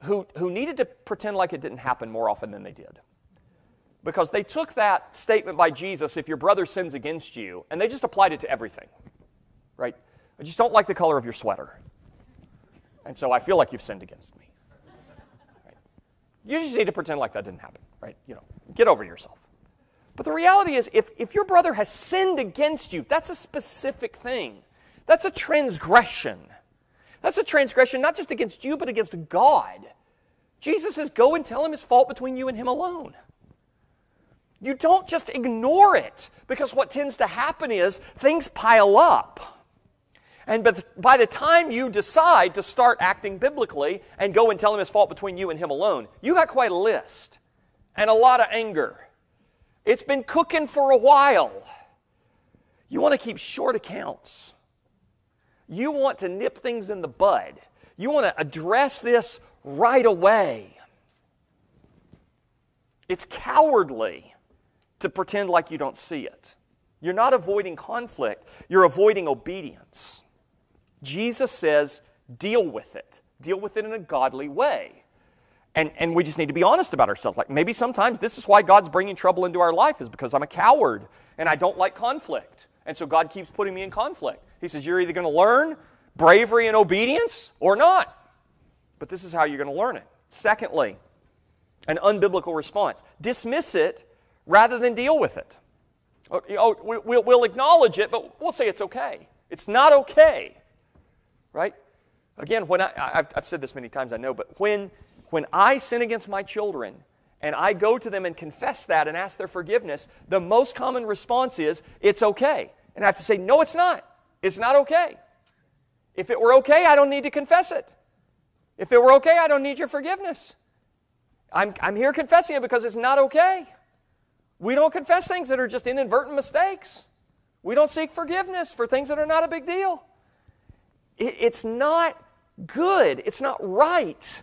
who, 0.02 0.26
who 0.36 0.50
needed 0.50 0.76
to 0.78 0.84
pretend 0.84 1.36
like 1.36 1.52
it 1.52 1.60
didn't 1.60 1.78
happen 1.78 2.10
more 2.10 2.28
often 2.28 2.50
than 2.50 2.62
they 2.62 2.72
did. 2.72 3.00
Because 4.02 4.30
they 4.30 4.42
took 4.42 4.74
that 4.74 5.14
statement 5.14 5.56
by 5.56 5.70
Jesus, 5.70 6.16
if 6.16 6.26
your 6.26 6.36
brother 6.36 6.66
sins 6.66 6.94
against 6.94 7.36
you, 7.36 7.64
and 7.70 7.80
they 7.80 7.86
just 7.86 8.04
applied 8.04 8.32
it 8.32 8.40
to 8.40 8.50
everything. 8.50 8.88
Right? 9.76 9.96
I 10.40 10.42
just 10.42 10.58
don't 10.58 10.72
like 10.72 10.86
the 10.86 10.94
color 10.94 11.16
of 11.16 11.24
your 11.24 11.32
sweater. 11.32 11.78
And 13.04 13.16
so 13.16 13.32
I 13.32 13.38
feel 13.38 13.56
like 13.56 13.72
you've 13.72 13.82
sinned 13.82 14.02
against 14.02 14.36
me. 14.38 14.48
Right? 15.64 15.74
You 16.44 16.60
just 16.60 16.76
need 16.76 16.86
to 16.86 16.92
pretend 16.92 17.20
like 17.20 17.32
that 17.34 17.44
didn't 17.44 17.60
happen, 17.60 17.80
right? 18.00 18.16
You 18.26 18.34
know, 18.34 18.42
get 18.74 18.88
over 18.88 19.04
yourself. 19.04 19.38
But 20.16 20.24
the 20.24 20.32
reality 20.32 20.74
is, 20.74 20.88
if, 20.92 21.10
if 21.16 21.34
your 21.34 21.44
brother 21.44 21.74
has 21.74 21.88
sinned 21.88 22.38
against 22.38 22.92
you, 22.92 23.04
that's 23.08 23.30
a 23.30 23.34
specific 23.34 24.16
thing. 24.16 24.58
That's 25.06 25.24
a 25.24 25.30
transgression. 25.30 26.38
That's 27.20 27.38
a 27.38 27.42
transgression 27.42 28.00
not 28.00 28.16
just 28.16 28.30
against 28.30 28.64
you, 28.64 28.76
but 28.76 28.88
against 28.88 29.14
God. 29.28 29.80
Jesus 30.60 30.94
says, 30.94 31.10
Go 31.10 31.34
and 31.34 31.44
tell 31.44 31.64
him 31.64 31.72
his 31.72 31.82
fault 31.82 32.08
between 32.08 32.36
you 32.36 32.48
and 32.48 32.56
him 32.56 32.68
alone. 32.68 33.14
You 34.60 34.74
don't 34.74 35.06
just 35.06 35.28
ignore 35.28 35.96
it, 35.96 36.30
because 36.46 36.74
what 36.74 36.90
tends 36.90 37.18
to 37.18 37.26
happen 37.26 37.70
is 37.70 37.98
things 37.98 38.48
pile 38.48 38.96
up. 38.96 39.53
And 40.46 40.84
by 40.98 41.16
the 41.16 41.26
time 41.26 41.70
you 41.70 41.88
decide 41.88 42.54
to 42.54 42.62
start 42.62 42.98
acting 43.00 43.38
biblically 43.38 44.02
and 44.18 44.34
go 44.34 44.50
and 44.50 44.60
tell 44.60 44.74
him 44.74 44.78
his 44.78 44.90
fault 44.90 45.08
between 45.08 45.38
you 45.38 45.50
and 45.50 45.58
him 45.58 45.70
alone, 45.70 46.08
you 46.20 46.34
got 46.34 46.48
quite 46.48 46.70
a 46.70 46.76
list 46.76 47.38
and 47.96 48.10
a 48.10 48.14
lot 48.14 48.40
of 48.40 48.46
anger. 48.50 49.08
It's 49.84 50.02
been 50.02 50.22
cooking 50.22 50.66
for 50.66 50.90
a 50.90 50.96
while. 50.96 51.66
You 52.88 53.00
want 53.00 53.12
to 53.12 53.18
keep 53.18 53.38
short 53.38 53.74
accounts. 53.74 54.52
You 55.68 55.90
want 55.90 56.18
to 56.18 56.28
nip 56.28 56.58
things 56.58 56.90
in 56.90 57.00
the 57.00 57.08
bud. 57.08 57.60
You 57.96 58.10
want 58.10 58.26
to 58.26 58.38
address 58.40 59.00
this 59.00 59.40
right 59.62 60.04
away. 60.04 60.78
It's 63.08 63.24
cowardly 63.24 64.34
to 64.98 65.08
pretend 65.08 65.48
like 65.48 65.70
you 65.70 65.78
don't 65.78 65.96
see 65.96 66.26
it. 66.26 66.56
You're 67.00 67.14
not 67.14 67.34
avoiding 67.34 67.76
conflict, 67.76 68.46
you're 68.68 68.84
avoiding 68.84 69.28
obedience. 69.28 70.23
Jesus 71.04 71.50
says, 71.50 72.02
deal 72.38 72.66
with 72.66 72.96
it. 72.96 73.22
Deal 73.40 73.58
with 73.58 73.76
it 73.76 73.84
in 73.84 73.92
a 73.92 73.98
godly 73.98 74.48
way. 74.48 75.04
And, 75.74 75.90
and 75.98 76.14
we 76.14 76.22
just 76.22 76.38
need 76.38 76.46
to 76.46 76.54
be 76.54 76.62
honest 76.62 76.92
about 76.94 77.08
ourselves. 77.08 77.36
Like 77.36 77.50
maybe 77.50 77.72
sometimes 77.72 78.18
this 78.18 78.38
is 78.38 78.46
why 78.46 78.62
God's 78.62 78.88
bringing 78.88 79.16
trouble 79.16 79.44
into 79.44 79.60
our 79.60 79.72
life, 79.72 80.00
is 80.00 80.08
because 80.08 80.32
I'm 80.32 80.42
a 80.42 80.46
coward 80.46 81.06
and 81.36 81.48
I 81.48 81.56
don't 81.56 81.76
like 81.76 81.94
conflict. 81.94 82.68
And 82.86 82.96
so 82.96 83.06
God 83.06 83.30
keeps 83.30 83.50
putting 83.50 83.74
me 83.74 83.82
in 83.82 83.90
conflict. 83.90 84.42
He 84.60 84.68
says, 84.68 84.86
You're 84.86 85.00
either 85.00 85.12
going 85.12 85.26
to 85.26 85.36
learn 85.36 85.76
bravery 86.16 86.68
and 86.68 86.76
obedience 86.76 87.52
or 87.58 87.74
not. 87.74 88.16
But 88.98 89.08
this 89.08 89.24
is 89.24 89.32
how 89.32 89.44
you're 89.44 89.58
going 89.58 89.74
to 89.74 89.74
learn 89.74 89.96
it. 89.96 90.06
Secondly, 90.28 90.96
an 91.88 91.98
unbiblical 92.02 92.54
response 92.54 93.02
dismiss 93.20 93.74
it 93.74 94.08
rather 94.46 94.78
than 94.78 94.94
deal 94.94 95.18
with 95.18 95.36
it. 95.38 95.56
Oh, 96.30 96.40
oh 96.56 97.02
we'll 97.04 97.44
acknowledge 97.44 97.98
it, 97.98 98.10
but 98.10 98.40
we'll 98.40 98.52
say 98.52 98.68
it's 98.68 98.80
okay. 98.80 99.28
It's 99.50 99.66
not 99.66 99.92
okay 99.92 100.56
right? 101.54 101.74
Again, 102.36 102.66
when 102.66 102.82
I, 102.82 102.90
I've, 102.96 103.28
I've 103.34 103.46
said 103.46 103.62
this 103.62 103.74
many 103.74 103.88
times, 103.88 104.12
I 104.12 104.18
know, 104.18 104.34
but 104.34 104.60
when, 104.60 104.90
when 105.30 105.46
I 105.52 105.78
sin 105.78 106.02
against 106.02 106.28
my 106.28 106.42
children 106.42 106.96
and 107.40 107.54
I 107.54 107.72
go 107.72 107.96
to 107.96 108.10
them 108.10 108.26
and 108.26 108.36
confess 108.36 108.84
that 108.86 109.08
and 109.08 109.16
ask 109.16 109.38
their 109.38 109.48
forgiveness, 109.48 110.08
the 110.28 110.40
most 110.40 110.74
common 110.74 111.06
response 111.06 111.58
is, 111.58 111.82
it's 112.00 112.22
okay. 112.22 112.72
And 112.96 113.04
I 113.04 113.08
have 113.08 113.16
to 113.16 113.22
say, 113.22 113.38
no, 113.38 113.60
it's 113.60 113.74
not. 113.74 114.04
It's 114.42 114.58
not 114.58 114.76
okay. 114.76 115.16
If 116.14 116.28
it 116.28 116.40
were 116.40 116.54
okay, 116.54 116.86
I 116.86 116.96
don't 116.96 117.08
need 117.10 117.22
to 117.22 117.30
confess 117.30 117.72
it. 117.72 117.94
If 118.76 118.90
it 118.92 118.98
were 118.98 119.12
okay, 119.14 119.38
I 119.38 119.48
don't 119.48 119.62
need 119.62 119.78
your 119.78 119.88
forgiveness. 119.88 120.54
I'm, 121.52 121.74
I'm 121.80 121.94
here 121.94 122.12
confessing 122.12 122.56
it 122.56 122.62
because 122.62 122.84
it's 122.84 122.96
not 122.96 123.18
okay. 123.18 123.66
We 124.58 124.74
don't 124.74 124.92
confess 124.92 125.28
things 125.28 125.48
that 125.48 125.60
are 125.60 125.68
just 125.68 125.86
inadvertent 125.86 126.34
mistakes. 126.34 127.06
We 127.62 127.74
don't 127.74 127.90
seek 127.90 128.10
forgiveness 128.10 128.74
for 128.74 128.86
things 128.86 129.08
that 129.08 129.18
are 129.18 129.26
not 129.26 129.44
a 129.44 129.48
big 129.48 129.66
deal. 129.66 130.04
It's 131.18 131.64
not 131.64 132.22
good. 132.66 133.22
It's 133.24 133.40
not 133.40 133.58
right. 133.60 134.42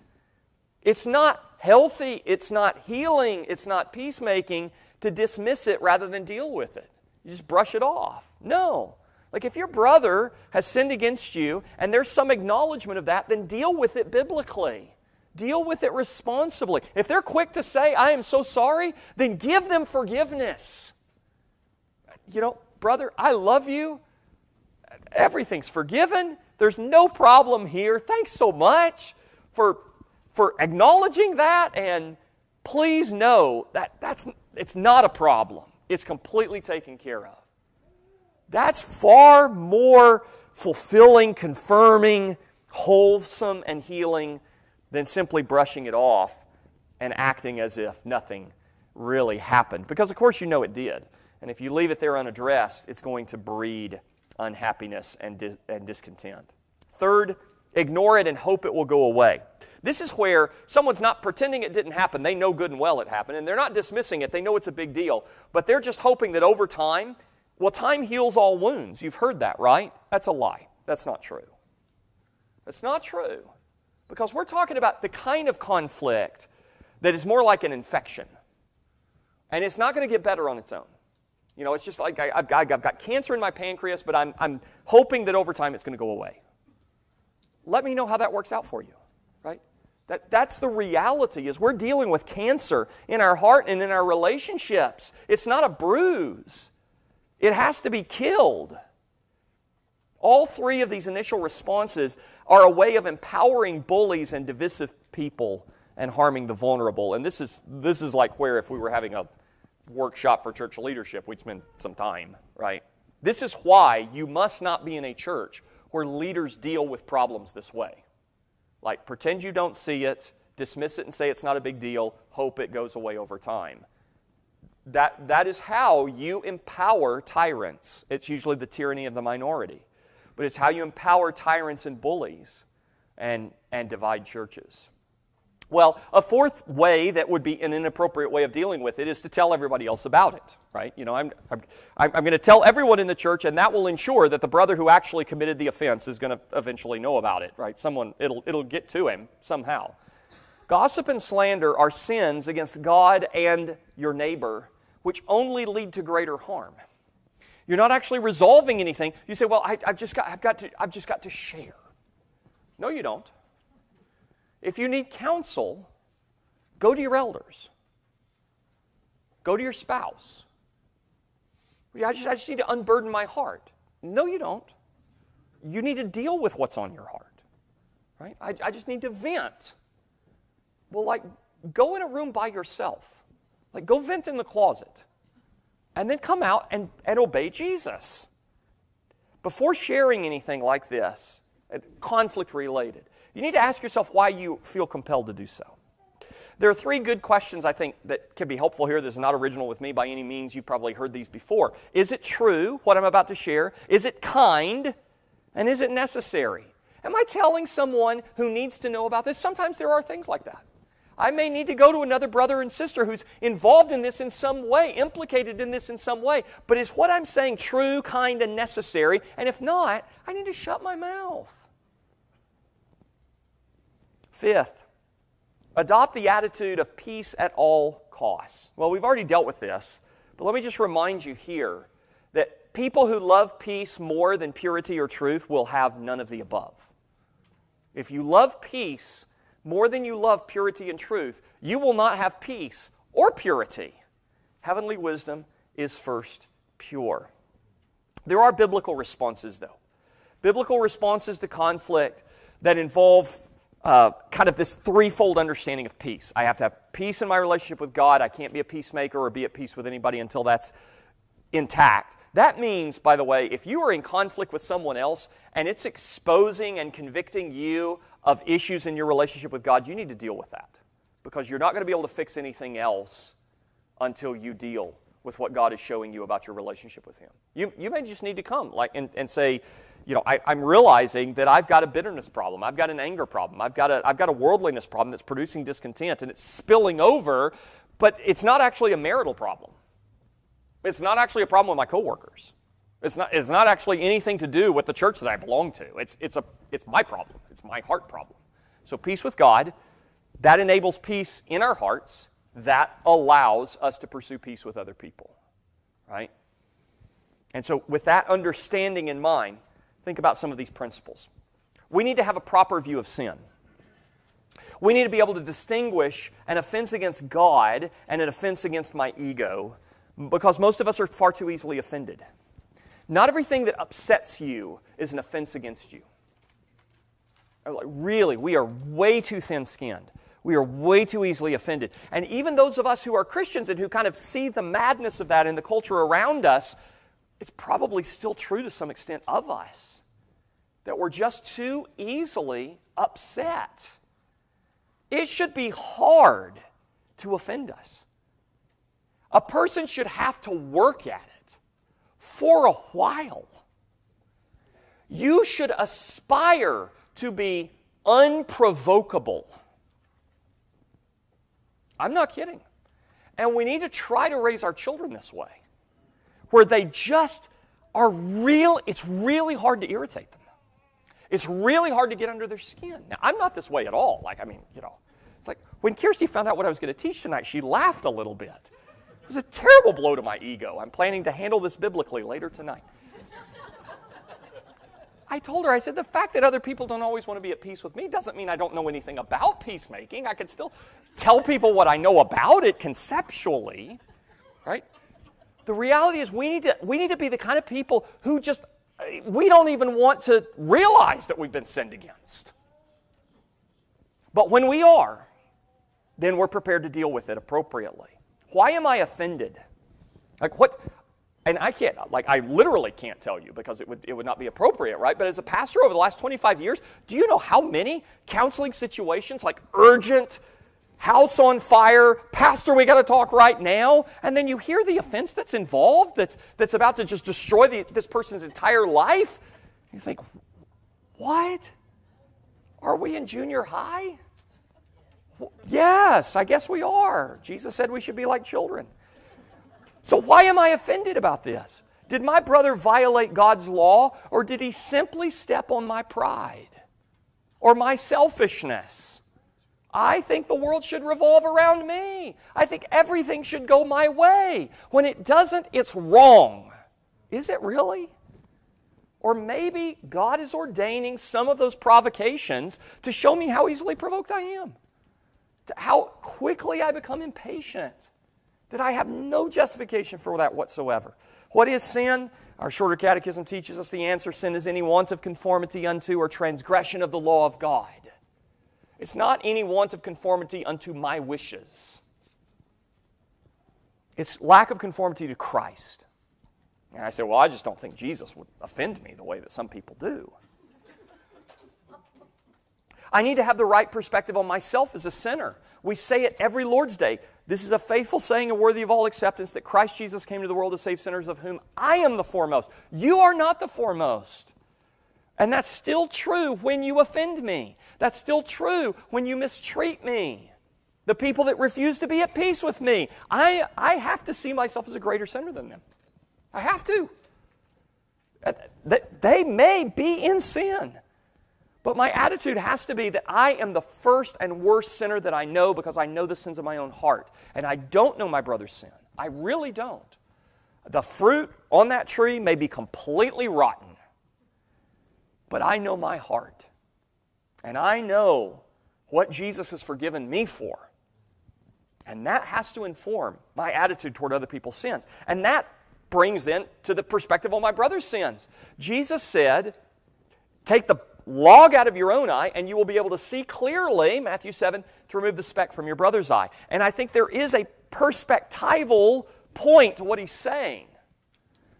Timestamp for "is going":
146.09-146.37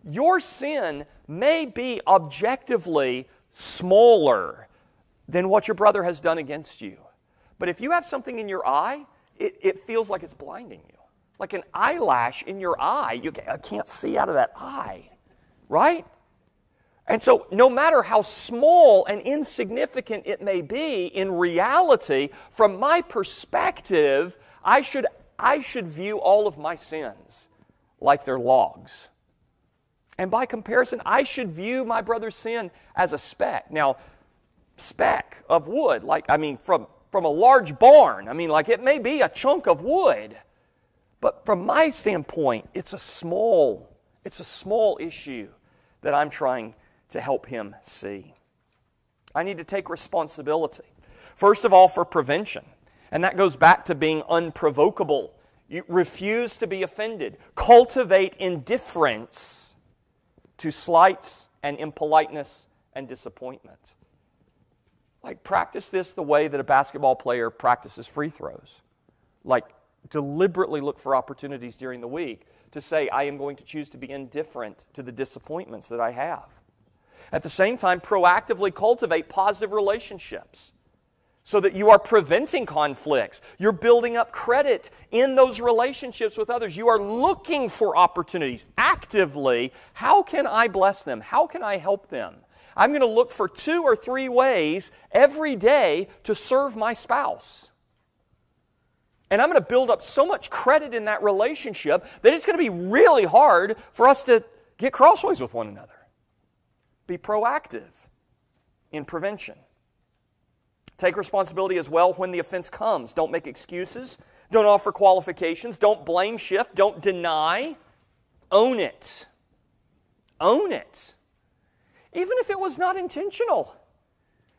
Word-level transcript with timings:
Your 0.04 0.40
sin 0.40 1.06
may 1.28 1.66
be 1.66 2.02
objectively 2.08 3.28
smaller 3.50 4.68
than 5.28 5.50
what 5.50 5.68
your 5.68 5.76
brother 5.76 6.04
has 6.04 6.20
done 6.20 6.38
against 6.38 6.82
you. 6.82 6.98
But 7.60 7.70
if 7.70 7.80
you 7.80 7.92
have 7.92 8.06
something 8.06 8.40
in 8.40 8.50
your 8.50 8.68
eye, 8.68 9.06
it, 9.38 9.56
it 9.62 9.80
feels 9.80 10.10
like 10.10 10.24
it's 10.24 10.34
blinding 10.34 10.82
you. 10.88 10.98
Like 11.40 11.54
an 11.54 11.64
eyelash 11.74 12.44
in 12.44 12.60
your 12.60 12.80
eye. 12.80 13.20
You 13.22 13.32
uh, 13.48 13.58
can't 13.58 13.88
see 13.88 14.18
out 14.18 14.30
of 14.30 14.36
that 14.36 14.52
eye, 14.56 15.10
right? 15.70 16.06
And 17.12 17.22
so, 17.22 17.46
no 17.52 17.70
matter 17.70 18.04
how 18.04 18.22
small 18.22 19.06
and 19.06 19.20
insignificant 19.20 20.24
it 20.26 20.42
may 20.42 20.62
be, 20.62 21.08
in 21.08 21.30
reality, 21.30 22.30
from 22.52 22.80
my 22.80 23.02
perspective, 23.02 24.38
I 24.64 24.80
should, 24.80 25.08
I 25.38 25.60
should 25.60 25.90
view 25.90 26.20
all 26.20 26.48
of 26.48 26.58
my 26.58 26.76
sins 26.76 27.50
like 28.00 28.24
they're 28.24 28.40
logs. 28.40 29.10
And 30.18 30.32
by 30.32 30.46
comparison, 30.46 31.02
I 31.06 31.24
should 31.24 31.52
view 31.52 31.84
my 31.84 32.02
brother's 32.02 32.38
sin 32.38 32.72
as 32.96 33.12
a 33.12 33.18
speck. 33.18 33.70
Now, 33.70 33.98
speck 34.78 35.44
of 35.50 35.68
wood, 35.68 36.06
like, 36.06 36.28
I 36.30 36.38
mean, 36.38 36.60
from, 36.60 36.88
from 37.12 37.26
a 37.26 37.30
large 37.30 37.78
barn. 37.78 38.30
I 38.30 38.34
mean, 38.34 38.50
like, 38.50 38.70
it 38.70 38.82
may 38.82 39.00
be 39.00 39.20
a 39.20 39.28
chunk 39.28 39.68
of 39.68 39.84
wood. 39.84 40.38
But 41.20 41.46
from 41.46 41.66
my 41.66 41.90
standpoint, 41.90 42.70
it's 42.74 42.94
a 42.94 43.00
small, 43.00 43.90
it's 44.24 44.40
a 44.40 44.46
small 44.46 44.98
issue 45.02 45.50
that 46.04 46.14
I'm 46.14 46.30
trying 46.30 46.74
to 47.12 47.22
help 47.22 47.46
him 47.46 47.76
see. 47.82 48.34
I 49.34 49.44
need 49.44 49.58
to 49.58 49.64
take 49.64 49.90
responsibility. 49.90 50.84
First 51.36 51.64
of 51.66 51.74
all, 51.74 51.88
for 51.88 52.04
prevention. 52.04 52.66
And 53.12 53.24
that 53.24 53.38
goes 53.38 53.56
back 53.56 53.86
to 53.86 53.96
being 53.96 54.24
unprovocable. 54.30 55.34
You 55.68 55.84
refuse 55.88 56.58
to 56.58 56.68
be 56.68 56.84
offended. 56.84 57.38
Cultivate 57.56 58.36
indifference 58.38 59.74
to 60.58 60.72
slights 60.72 61.50
and 61.64 61.78
impoliteness 61.78 62.68
and 62.94 63.08
disappointment. 63.08 63.96
Like, 65.24 65.44
practice 65.44 65.90
this 65.90 66.14
the 66.14 66.24
way 66.24 66.48
that 66.48 66.60
a 66.60 66.64
basketball 66.64 67.16
player 67.16 67.50
practices 67.50 68.08
free 68.08 68.30
throws. 68.30 68.82
Like, 69.44 69.66
deliberately 70.10 70.82
look 70.82 71.00
for 71.00 71.16
opportunities 71.16 71.78
during 71.78 72.02
the 72.02 72.08
week 72.08 72.48
to 72.72 72.82
say, 72.82 73.08
I 73.10 73.24
am 73.24 73.38
going 73.38 73.56
to 73.58 73.64
choose 73.64 73.90
to 73.90 73.98
be 73.98 74.10
indifferent 74.10 74.86
to 74.94 75.04
the 75.04 75.12
disappointments 75.12 75.90
that 75.90 76.00
I 76.00 76.12
have. 76.12 76.61
At 77.32 77.44
the 77.44 77.50
same 77.50 77.78
time, 77.78 78.02
proactively 78.02 78.74
cultivate 78.74 79.30
positive 79.30 79.72
relationships 79.72 80.74
so 81.44 81.60
that 81.60 81.74
you 81.74 81.90
are 81.90 81.98
preventing 81.98 82.66
conflicts. 82.66 83.42
You're 83.58 83.72
building 83.72 84.16
up 84.16 84.32
credit 84.32 84.92
in 85.12 85.36
those 85.36 85.60
relationships 85.60 86.38
with 86.38 86.50
others. 86.50 86.78
You 86.78 86.88
are 86.88 87.00
looking 87.00 87.68
for 87.68 87.98
opportunities 87.98 88.66
actively. 88.78 89.74
How 89.94 90.24
can 90.24 90.46
I 90.46 90.68
bless 90.68 91.04
them? 91.04 91.22
How 91.22 91.48
can 91.48 91.64
I 91.64 91.78
help 91.78 92.10
them? 92.10 92.36
I'm 92.76 92.92
going 92.92 93.02
to 93.02 93.08
look 93.08 93.32
for 93.32 93.48
two 93.48 93.84
or 93.84 93.96
three 93.96 94.30
ways 94.30 94.92
every 95.12 95.56
day 95.56 96.10
to 96.24 96.36
serve 96.36 96.76
my 96.76 96.94
spouse. 96.94 97.70
And 99.30 99.42
I'm 99.42 99.50
going 99.50 99.62
to 99.62 99.68
build 99.68 99.90
up 99.90 100.04
so 100.04 100.26
much 100.26 100.50
credit 100.50 100.94
in 100.94 101.06
that 101.06 101.24
relationship 101.24 102.06
that 102.22 102.34
it's 102.34 102.46
going 102.46 102.58
to 102.58 102.64
be 102.64 102.70
really 102.70 103.26
hard 103.26 103.78
for 103.92 104.08
us 104.08 104.24
to 104.24 104.44
get 104.78 104.94
crossways 104.94 105.42
with 105.42 105.54
one 105.54 105.68
another. 105.68 106.01
Be 107.12 107.18
proactive 107.18 108.08
in 108.94 109.04
prevention. 109.04 109.58
Take 110.96 111.18
responsibility 111.18 111.78
as 111.78 111.90
well 111.90 112.14
when 112.14 112.32
the 112.32 112.40
offense 112.40 112.70
comes. 112.70 113.12
Don't 113.12 113.34
make 113.34 113.48
excuses. 113.48 114.18
Don't 114.50 114.66
offer 114.66 114.94
qualifications. 114.94 115.76
Don't 115.76 116.06
blame 116.06 116.38
shift. 116.38 116.74
Don't 116.74 117.02
deny. 117.02 117.76
Own 118.50 118.80
it. 118.80 119.26
Own 120.40 120.72
it. 120.72 121.16
Even 122.14 122.38
if 122.40 122.50
it 122.50 122.58
was 122.58 122.78
not 122.78 122.96
intentional. 122.96 123.76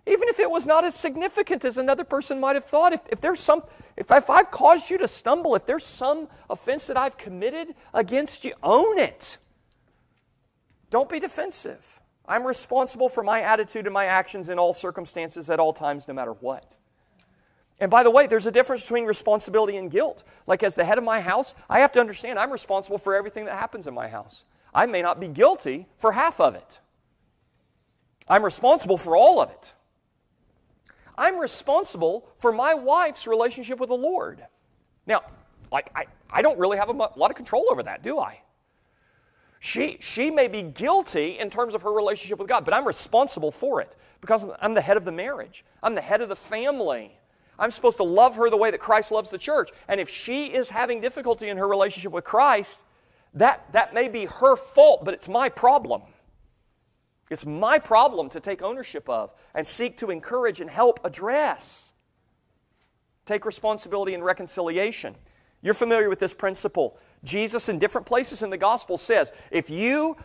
Even 0.06 0.28
if 0.28 0.38
it 0.38 0.50
was 0.50 0.66
not 0.66 0.84
as 0.84 0.94
significant 0.94 1.64
as 1.64 1.78
another 1.78 2.04
person 2.04 2.38
might 2.38 2.56
have 2.56 2.66
thought. 2.66 2.92
If, 2.92 3.00
if 3.08 3.18
there's 3.22 3.40
some, 3.40 3.62
if, 3.96 4.10
if 4.10 4.28
I've 4.28 4.50
caused 4.50 4.90
you 4.90 4.98
to 4.98 5.08
stumble, 5.08 5.54
if 5.54 5.64
there's 5.64 5.86
some 5.86 6.28
offense 6.50 6.86
that 6.88 6.98
I've 6.98 7.16
committed 7.16 7.68
against 7.94 8.44
you, 8.44 8.52
own 8.62 8.98
it. 8.98 9.38
Don't 10.90 11.08
be 11.08 11.18
defensive. 11.18 12.01
I'm 12.26 12.46
responsible 12.46 13.08
for 13.08 13.22
my 13.22 13.40
attitude 13.40 13.86
and 13.86 13.94
my 13.94 14.06
actions 14.06 14.48
in 14.48 14.58
all 14.58 14.72
circumstances 14.72 15.50
at 15.50 15.58
all 15.58 15.72
times, 15.72 16.06
no 16.06 16.14
matter 16.14 16.32
what. 16.32 16.76
And 17.80 17.90
by 17.90 18.04
the 18.04 18.10
way, 18.10 18.26
there's 18.26 18.46
a 18.46 18.52
difference 18.52 18.82
between 18.82 19.06
responsibility 19.06 19.76
and 19.76 19.90
guilt. 19.90 20.22
Like, 20.46 20.62
as 20.62 20.76
the 20.76 20.84
head 20.84 20.98
of 20.98 21.04
my 21.04 21.20
house, 21.20 21.54
I 21.68 21.80
have 21.80 21.92
to 21.92 22.00
understand 22.00 22.38
I'm 22.38 22.52
responsible 22.52 22.98
for 22.98 23.14
everything 23.14 23.46
that 23.46 23.58
happens 23.58 23.86
in 23.86 23.94
my 23.94 24.08
house. 24.08 24.44
I 24.72 24.86
may 24.86 25.02
not 25.02 25.20
be 25.20 25.28
guilty 25.28 25.88
for 25.98 26.12
half 26.12 26.40
of 26.40 26.54
it, 26.54 26.80
I'm 28.28 28.44
responsible 28.44 28.98
for 28.98 29.16
all 29.16 29.40
of 29.40 29.50
it. 29.50 29.74
I'm 31.18 31.38
responsible 31.38 32.26
for 32.38 32.52
my 32.52 32.72
wife's 32.72 33.26
relationship 33.26 33.78
with 33.78 33.90
the 33.90 33.96
Lord. 33.96 34.46
Now, 35.06 35.22
like, 35.70 35.90
I, 35.94 36.06
I 36.30 36.40
don't 36.40 36.58
really 36.58 36.78
have 36.78 36.88
a 36.88 36.92
lot 36.92 37.30
of 37.30 37.34
control 37.34 37.66
over 37.70 37.82
that, 37.82 38.02
do 38.02 38.18
I? 38.18 38.40
She, 39.64 39.98
she 40.00 40.32
may 40.32 40.48
be 40.48 40.62
guilty 40.62 41.38
in 41.38 41.48
terms 41.48 41.76
of 41.76 41.82
her 41.82 41.92
relationship 41.92 42.40
with 42.40 42.48
God, 42.48 42.64
but 42.64 42.74
I'm 42.74 42.84
responsible 42.84 43.52
for 43.52 43.80
it 43.80 43.94
because 44.20 44.44
I'm 44.60 44.74
the 44.74 44.80
head 44.80 44.96
of 44.96 45.04
the 45.04 45.12
marriage. 45.12 45.64
I'm 45.84 45.94
the 45.94 46.00
head 46.00 46.20
of 46.20 46.28
the 46.28 46.34
family. 46.34 47.16
I'm 47.60 47.70
supposed 47.70 47.98
to 47.98 48.02
love 48.02 48.34
her 48.34 48.50
the 48.50 48.56
way 48.56 48.72
that 48.72 48.80
Christ 48.80 49.12
loves 49.12 49.30
the 49.30 49.38
church. 49.38 49.70
And 49.86 50.00
if 50.00 50.08
she 50.08 50.46
is 50.46 50.70
having 50.70 51.00
difficulty 51.00 51.48
in 51.48 51.58
her 51.58 51.68
relationship 51.68 52.10
with 52.10 52.24
Christ, 52.24 52.82
that, 53.34 53.72
that 53.72 53.94
may 53.94 54.08
be 54.08 54.24
her 54.24 54.56
fault, 54.56 55.04
but 55.04 55.14
it's 55.14 55.28
my 55.28 55.48
problem. 55.48 56.02
It's 57.30 57.46
my 57.46 57.78
problem 57.78 58.30
to 58.30 58.40
take 58.40 58.62
ownership 58.62 59.08
of 59.08 59.32
and 59.54 59.64
seek 59.64 59.96
to 59.98 60.10
encourage 60.10 60.60
and 60.60 60.68
help 60.68 60.98
address. 61.04 61.92
Take 63.26 63.46
responsibility 63.46 64.12
in 64.12 64.24
reconciliation. 64.24 65.14
You're 65.62 65.74
familiar 65.74 66.08
with 66.08 66.18
this 66.18 66.34
principle. 66.34 66.98
Jesus, 67.24 67.68
in 67.68 67.78
different 67.78 68.06
places 68.06 68.42
in 68.42 68.50
the 68.50 68.58
gospel, 68.58 68.98
says 68.98 69.32
if 69.50 69.70
you 69.70 70.16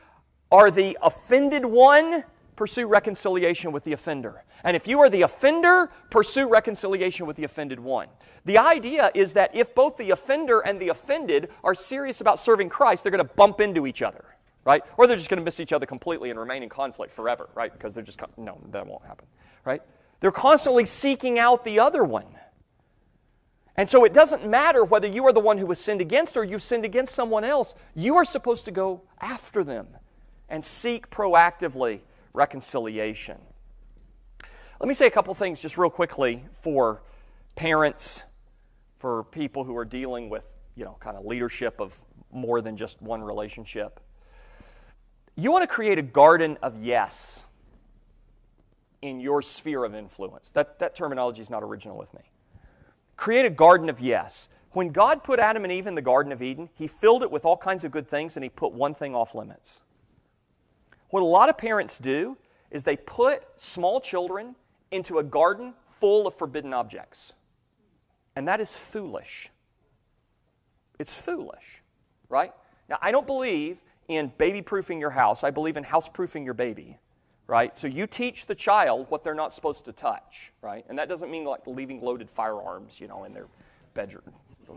are 0.51 0.71
the 0.71 0.97
offended 1.01 1.65
one, 1.65 2.23
pursue 2.55 2.87
reconciliation 2.87 3.71
with 3.71 3.83
the 3.83 3.93
offender. 3.93 4.43
And 4.63 4.75
if 4.75 4.87
you 4.87 4.99
are 4.99 5.09
the 5.09 5.21
offender, 5.21 5.91
pursue 6.09 6.49
reconciliation 6.49 7.27
with 7.27 7.37
the 7.37 7.43
offended 7.43 7.79
one. 7.79 8.07
The 8.45 8.57
idea 8.57 9.11
is 9.13 9.33
that 9.33 9.55
if 9.55 9.75
both 9.75 9.97
the 9.97 10.09
offender 10.09 10.61
and 10.61 10.79
the 10.79 10.89
offended 10.89 11.49
are 11.63 11.75
serious 11.75 12.19
about 12.19 12.39
serving 12.39 12.69
Christ, 12.69 13.03
they're 13.03 13.11
going 13.11 13.25
to 13.25 13.33
bump 13.35 13.61
into 13.61 13.85
each 13.85 14.01
other, 14.01 14.25
right? 14.65 14.81
Or 14.97 15.05
they're 15.05 15.17
just 15.17 15.29
going 15.29 15.39
to 15.39 15.45
miss 15.45 15.59
each 15.59 15.73
other 15.73 15.85
completely 15.85 16.31
and 16.31 16.39
remain 16.39 16.63
in 16.63 16.69
conflict 16.69 17.13
forever, 17.13 17.49
right? 17.53 17.71
Because 17.71 17.93
they're 17.93 18.03
just, 18.03 18.19
no, 18.37 18.59
that 18.71 18.87
won't 18.87 19.05
happen, 19.05 19.27
right? 19.63 19.81
They're 20.19 20.31
constantly 20.31 20.85
seeking 20.85 21.37
out 21.37 21.63
the 21.63 21.79
other 21.79 22.03
one. 22.03 22.25
And 23.77 23.87
so 23.87 24.03
it 24.03 24.13
doesn't 24.13 24.47
matter 24.47 24.83
whether 24.83 25.07
you 25.07 25.25
are 25.27 25.33
the 25.33 25.39
one 25.39 25.59
who 25.59 25.67
was 25.67 25.79
sinned 25.79 26.01
against 26.01 26.35
or 26.35 26.43
you've 26.43 26.63
sinned 26.63 26.83
against 26.83 27.13
someone 27.13 27.43
else. 27.43 27.75
You 27.95 28.15
are 28.15 28.25
supposed 28.25 28.65
to 28.65 28.71
go 28.71 29.03
after 29.21 29.63
them 29.63 29.87
and 30.49 30.65
seek 30.65 31.11
proactively 31.11 32.01
reconciliation. 32.33 33.37
Let 34.79 34.87
me 34.87 34.95
say 34.95 35.05
a 35.05 35.11
couple 35.11 35.33
things 35.35 35.61
just 35.61 35.77
real 35.77 35.91
quickly 35.91 36.43
for 36.53 37.03
parents, 37.55 38.23
for 38.97 39.23
people 39.25 39.63
who 39.63 39.77
are 39.77 39.85
dealing 39.85 40.29
with, 40.29 40.45
you 40.75 40.83
know, 40.83 40.97
kind 40.99 41.15
of 41.15 41.25
leadership 41.25 41.79
of 41.79 41.97
more 42.31 42.61
than 42.61 42.77
just 42.77 42.99
one 43.01 43.21
relationship. 43.21 43.99
You 45.35 45.51
want 45.51 45.61
to 45.61 45.67
create 45.67 45.99
a 45.99 46.03
garden 46.03 46.57
of 46.63 46.83
yes 46.83 47.45
in 49.03 49.19
your 49.19 49.43
sphere 49.43 49.83
of 49.83 49.93
influence. 49.93 50.49
That, 50.51 50.79
that 50.79 50.95
terminology 50.95 51.43
is 51.43 51.51
not 51.51 51.61
original 51.61 51.95
with 51.95 52.11
me. 52.15 52.21
Create 53.17 53.45
a 53.45 53.49
garden 53.49 53.89
of 53.89 53.99
yes. 53.99 54.47
When 54.71 54.89
God 54.89 55.23
put 55.23 55.39
Adam 55.39 55.63
and 55.63 55.73
Eve 55.73 55.87
in 55.87 55.95
the 55.95 56.01
Garden 56.01 56.31
of 56.31 56.41
Eden, 56.41 56.69
He 56.75 56.87
filled 56.87 57.23
it 57.23 57.31
with 57.31 57.45
all 57.45 57.57
kinds 57.57 57.83
of 57.83 57.91
good 57.91 58.07
things 58.07 58.37
and 58.37 58.43
He 58.43 58.49
put 58.49 58.71
one 58.71 58.93
thing 58.93 59.15
off 59.15 59.35
limits. 59.35 59.81
What 61.09 61.21
a 61.21 61.25
lot 61.25 61.49
of 61.49 61.57
parents 61.57 61.97
do 61.97 62.37
is 62.69 62.83
they 62.83 62.97
put 62.97 63.43
small 63.55 63.99
children 63.99 64.55
into 64.91 65.17
a 65.17 65.23
garden 65.23 65.73
full 65.87 66.27
of 66.27 66.35
forbidden 66.35 66.73
objects. 66.73 67.33
And 68.35 68.47
that 68.47 68.61
is 68.61 68.77
foolish. 68.77 69.49
It's 70.99 71.19
foolish, 71.19 71.81
right? 72.29 72.53
Now, 72.87 72.99
I 73.01 73.11
don't 73.11 73.27
believe 73.27 73.83
in 74.07 74.31
baby 74.37 74.61
proofing 74.61 74.99
your 74.99 75.09
house, 75.09 75.43
I 75.43 75.49
believe 75.49 75.75
in 75.75 75.83
house 75.83 76.07
proofing 76.07 76.45
your 76.45 76.53
baby 76.53 76.97
right? 77.47 77.77
So 77.77 77.87
you 77.87 78.07
teach 78.07 78.45
the 78.45 78.55
child 78.55 79.07
what 79.09 79.23
they're 79.23 79.33
not 79.33 79.53
supposed 79.53 79.85
to 79.85 79.93
touch, 79.93 80.51
right? 80.61 80.85
And 80.89 80.99
that 80.99 81.09
doesn't 81.09 81.31
mean 81.31 81.45
like 81.45 81.65
leaving 81.65 82.01
loaded 82.01 82.29
firearms, 82.29 82.99
you 82.99 83.07
know, 83.07 83.23
in 83.23 83.33
their 83.33 83.47
bedroom. 83.93 84.33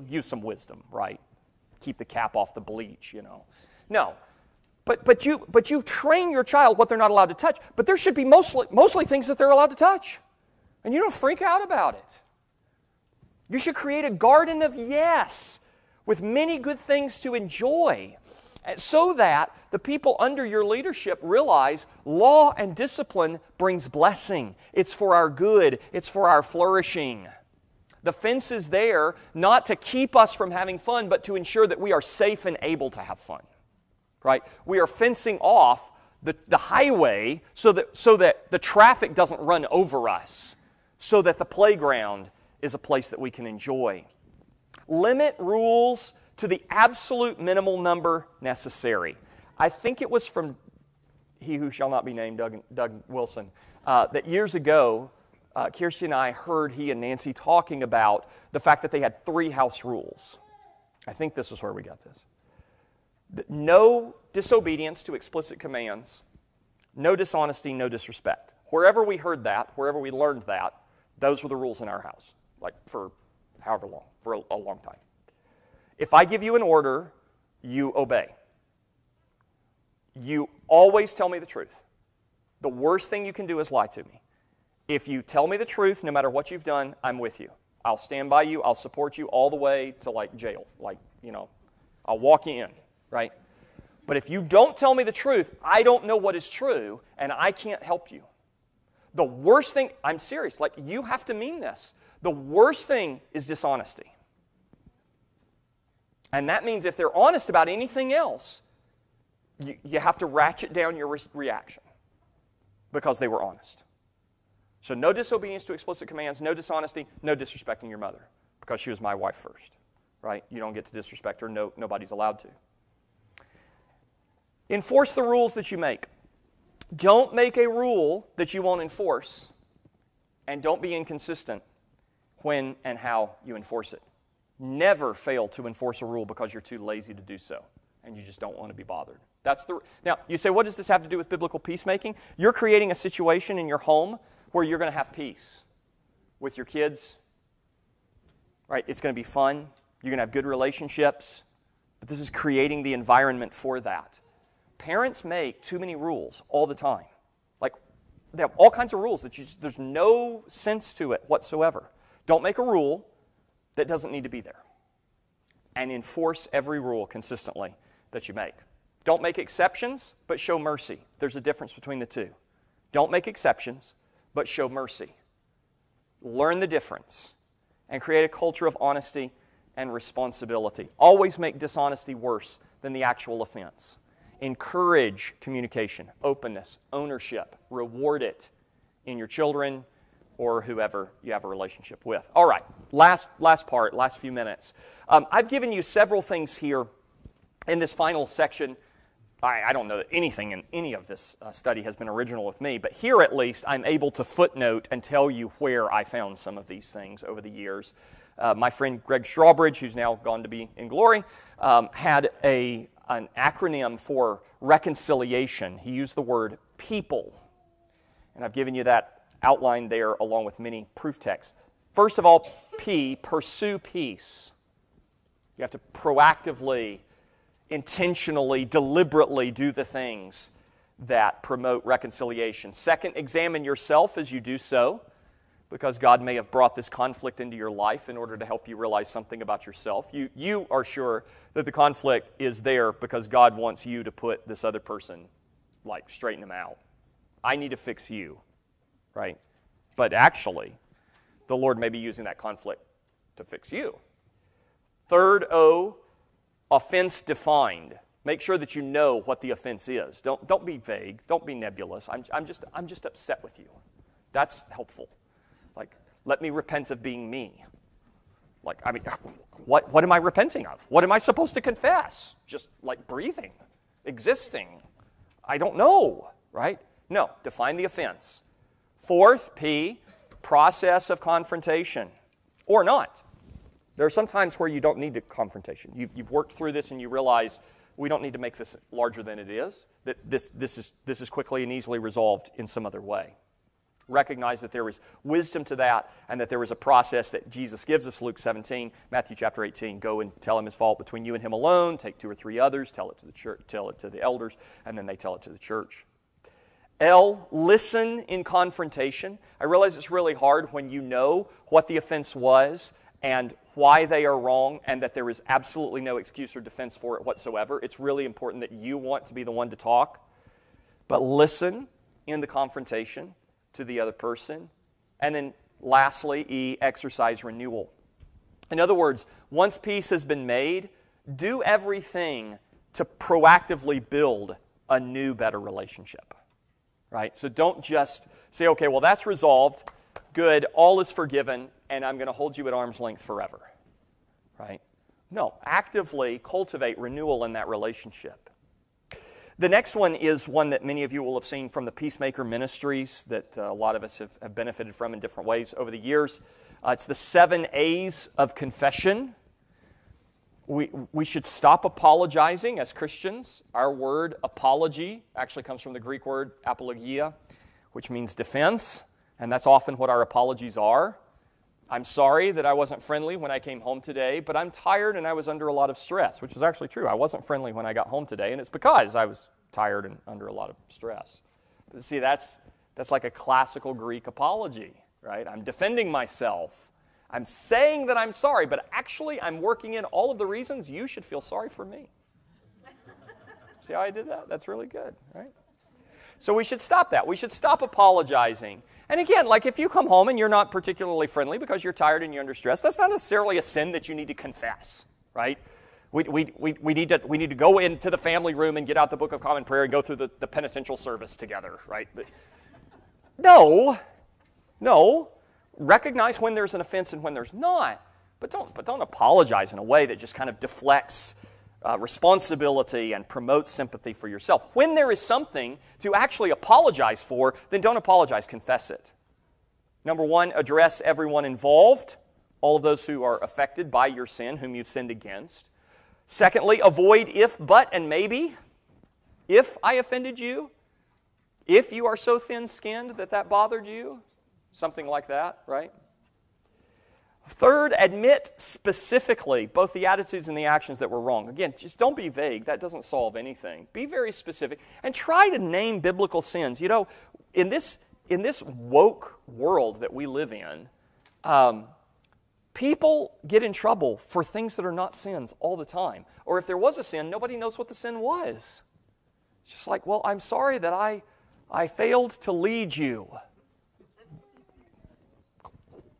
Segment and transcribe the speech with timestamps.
[0.08, 1.20] Use some wisdom, right?
[1.80, 3.42] Keep the cap off the bleach, you know.
[3.88, 4.14] No.
[4.84, 7.86] But, but, you, but you train your child what they're not allowed to touch, but
[7.86, 10.20] there should be mostly, mostly things that they're allowed to touch.
[10.84, 12.20] And you don't freak out about it.
[13.48, 15.58] You should create a garden of yes
[16.06, 18.16] with many good things to enjoy
[18.76, 24.54] so that the people under your leadership realize law and discipline brings blessing.
[24.72, 27.28] It's for our good, it's for our flourishing.
[28.02, 31.80] The fence is there not to keep us from having fun, but to ensure that
[31.80, 33.42] we are safe and able to have fun.
[34.22, 34.42] Right?
[34.64, 35.92] We are fencing off
[36.22, 40.56] the, the highway so that, so that the traffic doesn't run over us,
[40.98, 42.30] so that the playground
[42.60, 44.04] is a place that we can enjoy.
[44.88, 49.14] Limit rules to the absolute minimal number necessary.
[49.58, 50.56] I think it was from
[51.38, 53.50] he who shall not be named, Doug, Doug Wilson,
[53.86, 55.10] uh, that years ago,
[55.54, 59.22] uh, Kirsty and I heard he and Nancy talking about the fact that they had
[59.26, 60.38] three house rules.
[61.06, 62.24] I think this is where we got this.
[63.50, 66.22] No disobedience to explicit commands,
[66.96, 68.54] no dishonesty, no disrespect.
[68.68, 70.72] Wherever we heard that, wherever we learned that,
[71.18, 72.32] those were the rules in our house,
[72.62, 73.12] like for
[73.60, 74.96] however long, for a, a long time.
[76.00, 77.12] If I give you an order,
[77.60, 78.34] you obey.
[80.14, 81.84] You always tell me the truth.
[82.62, 84.22] The worst thing you can do is lie to me.
[84.88, 87.50] If you tell me the truth, no matter what you've done, I'm with you.
[87.84, 88.62] I'll stand by you.
[88.62, 90.66] I'll support you all the way to like jail.
[90.78, 91.50] Like, you know,
[92.06, 92.70] I'll walk you in,
[93.10, 93.32] right?
[94.06, 97.30] But if you don't tell me the truth, I don't know what is true and
[97.30, 98.22] I can't help you.
[99.12, 101.92] The worst thing, I'm serious, like you have to mean this.
[102.22, 104.14] The worst thing is dishonesty.
[106.32, 108.62] And that means if they're honest about anything else,
[109.58, 111.82] you, you have to ratchet down your re- reaction
[112.92, 113.84] because they were honest.
[114.82, 118.28] So, no disobedience to explicit commands, no dishonesty, no disrespecting your mother
[118.60, 119.76] because she was my wife first,
[120.22, 120.44] right?
[120.50, 122.48] You don't get to disrespect her, no, nobody's allowed to.
[124.70, 126.06] Enforce the rules that you make.
[126.94, 129.52] Don't make a rule that you won't enforce,
[130.46, 131.62] and don't be inconsistent
[132.38, 134.02] when and how you enforce it.
[134.62, 137.64] Never fail to enforce a rule because you're too lazy to do so
[138.04, 139.20] and you just don't want to be bothered.
[139.42, 142.14] That's the Now, you say what does this have to do with biblical peacemaking?
[142.36, 144.18] You're creating a situation in your home
[144.52, 145.62] where you're going to have peace
[146.40, 147.16] with your kids.
[148.68, 148.84] Right?
[148.86, 149.66] It's going to be fun.
[150.02, 151.42] You're going to have good relationships.
[152.00, 154.20] But this is creating the environment for that.
[154.78, 157.04] Parents make too many rules all the time.
[157.60, 157.74] Like
[158.32, 161.90] they have all kinds of rules that you, there's no sense to it whatsoever.
[162.26, 163.06] Don't make a rule
[163.80, 164.62] that doesn't need to be there.
[165.74, 167.74] And enforce every rule consistently
[168.10, 168.52] that you make.
[169.04, 170.98] Don't make exceptions, but show mercy.
[171.18, 172.28] There's a difference between the two.
[172.92, 173.94] Don't make exceptions,
[174.34, 175.14] but show mercy.
[176.20, 177.34] Learn the difference
[177.88, 179.32] and create a culture of honesty
[179.78, 180.90] and responsibility.
[180.98, 183.96] Always make dishonesty worse than the actual offense.
[184.42, 187.56] Encourage communication, openness, ownership.
[187.70, 188.50] Reward it
[189.06, 189.84] in your children
[190.40, 192.30] or whoever you have a relationship with.
[192.34, 194.72] All right, last, last part, last few minutes.
[195.06, 196.86] Um, I've given you several things here
[197.68, 198.74] in this final section
[199.42, 202.44] I, I, don't know that anything in any of this uh, study has been original
[202.44, 206.04] with me, but here at least I'm able to footnote and tell you where I
[206.04, 207.94] found some of these things over the years.
[208.38, 211.24] Uh, my friend Gregg Strawbridge, who's now gone to be in glory,
[211.58, 215.78] um, had a, an acronym for reconciliation.
[215.78, 217.32] He used the word people.
[218.34, 221.54] And I've given you that outline there along with many proof texts.
[221.92, 224.52] First of all, P, pursue peace.
[225.56, 227.00] You have to proactively
[227.68, 230.50] intentionally, deliberately do the things
[230.98, 232.72] that promote reconciliation.
[232.72, 235.00] Second, examine yourself as you do so,
[235.70, 238.76] because God may have brought this conflict into your life in order to help you
[238.76, 240.10] realize something about yourself.
[240.12, 241.24] You, you are sure
[241.54, 245.26] that the conflict is there because God wants you to put this other person,
[245.84, 246.76] like, straighten them out.
[247.44, 248.40] I need to fix you,
[249.14, 249.38] right?
[249.96, 250.74] But actually,
[251.46, 252.82] the Lord may be using that conflict
[253.36, 253.98] to fix you.
[255.08, 255.96] Third O,
[256.70, 257.98] offense defined.
[258.24, 260.20] Make sure that you know what the offense is.
[260.20, 261.20] Don't, don't be vague.
[261.26, 262.08] Don't be nebulous.
[262.08, 263.66] I'm, I'm, just, I'm just upset with you.
[264.32, 265.08] That's helpful.
[265.74, 267.64] Like, let me repent of being me.
[268.62, 269.02] Like, I mean,
[269.64, 270.84] what, what am I repenting of?
[270.90, 272.34] What am I supposed to confess?
[272.46, 273.52] Just like breathing,
[274.04, 274.68] existing.
[275.44, 276.78] I don't know, right?
[277.08, 278.42] No, define the offense.
[279.00, 279.98] Fourth, P,
[280.42, 282.08] process of confrontation
[282.66, 283.22] or not.
[283.96, 285.92] There are some times where you don't need confrontation.
[285.96, 287.58] You, have worked through this and you realize
[287.96, 291.20] we don't need to make this larger than it is, that this, this, is, this
[291.20, 293.34] is quickly and easily resolved in some other way.
[294.06, 297.84] Recognize that there is wisdom to that and that there is a process that Jesus
[297.84, 299.98] gives us, Luke 17, Matthew chapter 18.
[299.98, 301.96] Go and tell him his fault between you and him alone.
[301.96, 304.56] Take two or three others, tell it to the church, tell it to the elders,
[304.84, 306.06] and then they tell it to the church.
[307.00, 309.38] L, listen in confrontation.
[309.58, 312.92] I realize it's really hard when you know what the offense was
[313.22, 317.16] and why they are wrong and that there is absolutely no excuse or defense for
[317.16, 317.80] it whatsoever.
[317.82, 320.28] It's really important that you want to be the one to talk,
[321.08, 321.88] but listen
[322.26, 323.34] in the confrontation
[323.72, 324.68] to the other person.
[325.20, 327.90] And then lastly, E, exercise renewal.
[328.70, 330.90] In other words, once peace has been made,
[331.34, 332.58] do everything
[332.92, 334.56] to proactively build
[334.88, 336.34] a new, better relationship.
[337.10, 337.36] Right?
[337.36, 339.90] So don't just say, okay, well, that's resolved.
[340.32, 340.66] Good.
[340.74, 343.60] All is forgiven and I'm going to hold you at arm's length forever.
[344.58, 344.80] Right?
[345.30, 348.48] No, actively cultivate renewal in that relationship.
[349.58, 352.44] The next one is one that many of you will have seen from the Peacemaker
[352.44, 355.90] Ministries that uh, a lot of us have, have, benefited from in different ways over
[355.90, 356.40] the years.
[356.82, 359.34] Uh, it's the seven A's of confession.
[360.70, 363.64] We, we should stop apologizing as Christians.
[363.74, 367.34] Our word apology actually comes from the Greek word apologia,
[367.90, 369.02] which means defense,
[369.40, 371.18] and that's often what our apologies are.
[371.90, 375.26] I'm sorry that I wasn't friendly when I came home today, but I'm tired and
[375.26, 377.08] I was under a lot of stress, which is actually true.
[377.08, 380.18] I wasn't friendly when I got home today, and it's because I was tired and
[380.28, 381.40] under a lot of stress.
[381.92, 382.58] But see, that's,
[382.94, 385.48] that's like a classical Greek apology, right?
[385.48, 386.92] I'm defending myself.
[387.30, 391.06] I'm saying that I'm sorry, but actually I'm working in all of the reasons you
[391.06, 392.08] should feel sorry for me.
[393.80, 394.48] see how I did that?
[394.48, 395.52] That's really good, right?
[396.38, 397.26] So we should stop that.
[397.26, 401.26] We should stop apologizing and again, like if you come home and you're not particularly
[401.26, 404.14] friendly because you're tired and you're under stress, that's not necessarily a sin that you
[404.14, 405.04] need to confess,
[405.34, 405.58] right?
[406.12, 408.86] We, we, we, we, need to, we need to go into the family room and
[408.86, 411.80] get out the Book of Common Prayer and go through the, the penitential service together,
[411.88, 412.06] right?
[412.14, 412.26] But
[413.36, 413.98] no,
[414.78, 415.30] no.
[415.80, 418.06] Recognize when there's an offense and when there's not,
[418.38, 421.34] but don't, but don't apologize in a way that just kind of deflects
[421.82, 424.70] uh, responsibility and promotes sympathy for yourself.
[424.74, 429.14] When there is something to actually apologize for, then don't apologize, confess it.
[430.04, 432.16] Number one, address everyone involved,
[432.60, 435.70] all of those who are affected by your sin, whom you've sinned against.
[436.26, 438.54] Secondly, avoid if, but, and maybe.
[439.48, 440.70] If I offended you,
[441.66, 444.20] if you are so thin skinned that that bothered you,
[444.72, 445.92] something like that, right?
[447.46, 451.48] Third, admit specifically both the attitudes and the actions that were wrong.
[451.48, 452.64] Again, just don't be vague.
[452.66, 453.88] That doesn't solve anything.
[453.92, 456.80] Be very specific and try to name biblical sins.
[456.80, 457.08] You know,
[457.54, 457.98] in this,
[458.28, 460.88] in this woke world that we live in,
[461.42, 461.86] um,
[462.74, 466.26] people get in trouble for things that are not sins all the time.
[466.44, 468.82] Or if there was a sin, nobody knows what the sin was.
[469.62, 471.22] It's just like, well, I'm sorry that I,
[471.70, 473.28] I failed to lead you.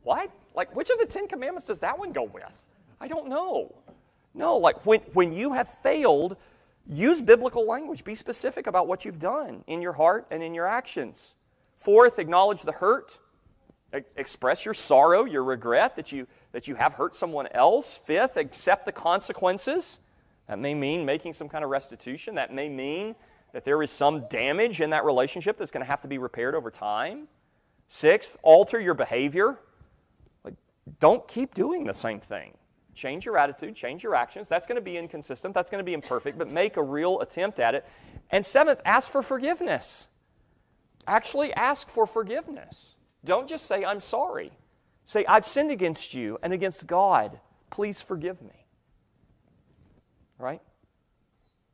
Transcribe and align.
What? 0.03 0.31
Like, 0.55 0.75
which 0.75 0.89
of 0.89 0.99
the 0.99 1.05
Ten 1.05 1.27
Commandments 1.27 1.67
does 1.67 1.79
that 1.79 1.97
one 1.97 2.11
go 2.11 2.23
with? 2.23 2.51
I 2.99 3.07
don't 3.07 3.27
know. 3.27 3.73
No, 4.33 4.57
like 4.57 4.85
when, 4.85 4.99
when 5.13 5.33
you 5.33 5.53
have 5.53 5.67
failed, 5.67 6.37
use 6.87 7.21
biblical 7.21 7.65
language. 7.65 8.03
Be 8.03 8.15
specific 8.15 8.67
about 8.67 8.87
what 8.87 9.05
you've 9.05 9.19
done 9.19 9.63
in 9.67 9.81
your 9.81 9.93
heart 9.93 10.27
and 10.31 10.41
in 10.41 10.53
your 10.53 10.67
actions. 10.67 11.35
Fourth, 11.77 12.19
acknowledge 12.19 12.61
the 12.61 12.71
hurt. 12.71 13.19
Express 14.15 14.63
your 14.63 14.73
sorrow, 14.73 15.25
your 15.25 15.43
regret 15.43 15.97
that 15.97 16.11
you, 16.11 16.27
that 16.53 16.67
you 16.67 16.75
have 16.75 16.93
hurt 16.93 17.15
someone 17.15 17.47
else. 17.47 17.97
Fifth, 17.97 18.37
accept 18.37 18.85
the 18.85 18.91
consequences. 18.91 19.99
That 20.47 20.59
may 20.59 20.73
mean 20.73 21.05
making 21.05 21.33
some 21.33 21.49
kind 21.49 21.63
of 21.63 21.69
restitution. 21.69 22.35
That 22.35 22.53
may 22.53 22.69
mean 22.69 23.15
that 23.51 23.65
there 23.65 23.83
is 23.83 23.91
some 23.91 24.27
damage 24.29 24.79
in 24.79 24.91
that 24.91 25.03
relationship 25.03 25.57
that's 25.57 25.71
going 25.71 25.83
to 25.83 25.89
have 25.89 26.01
to 26.01 26.07
be 26.07 26.17
repaired 26.17 26.55
over 26.55 26.71
time. 26.71 27.27
Sixth, 27.89 28.37
alter 28.43 28.79
your 28.79 28.93
behavior. 28.93 29.59
Don't 31.01 31.27
keep 31.27 31.53
doing 31.53 31.83
the 31.83 31.93
same 31.93 32.21
thing. 32.21 32.53
Change 32.93 33.25
your 33.25 33.37
attitude, 33.37 33.75
change 33.75 34.03
your 34.03 34.15
actions. 34.15 34.47
That's 34.47 34.67
going 34.67 34.75
to 34.75 34.81
be 34.81 34.97
inconsistent, 34.97 35.53
that's 35.53 35.71
going 35.71 35.79
to 35.79 35.85
be 35.85 35.93
imperfect, 35.93 36.37
but 36.37 36.49
make 36.49 36.77
a 36.77 36.83
real 36.83 37.19
attempt 37.21 37.59
at 37.59 37.75
it. 37.75 37.85
And 38.29 38.45
seventh, 38.45 38.79
ask 38.85 39.11
for 39.11 39.23
forgiveness. 39.23 40.07
Actually, 41.07 41.53
ask 41.55 41.89
for 41.89 42.05
forgiveness. 42.05 42.95
Don't 43.25 43.49
just 43.49 43.65
say, 43.65 43.83
I'm 43.83 43.99
sorry. 43.99 44.51
Say, 45.03 45.25
I've 45.25 45.45
sinned 45.45 45.71
against 45.71 46.13
you 46.13 46.37
and 46.43 46.53
against 46.53 46.85
God. 46.85 47.39
Please 47.71 48.01
forgive 48.01 48.41
me. 48.41 48.67
Right? 50.37 50.61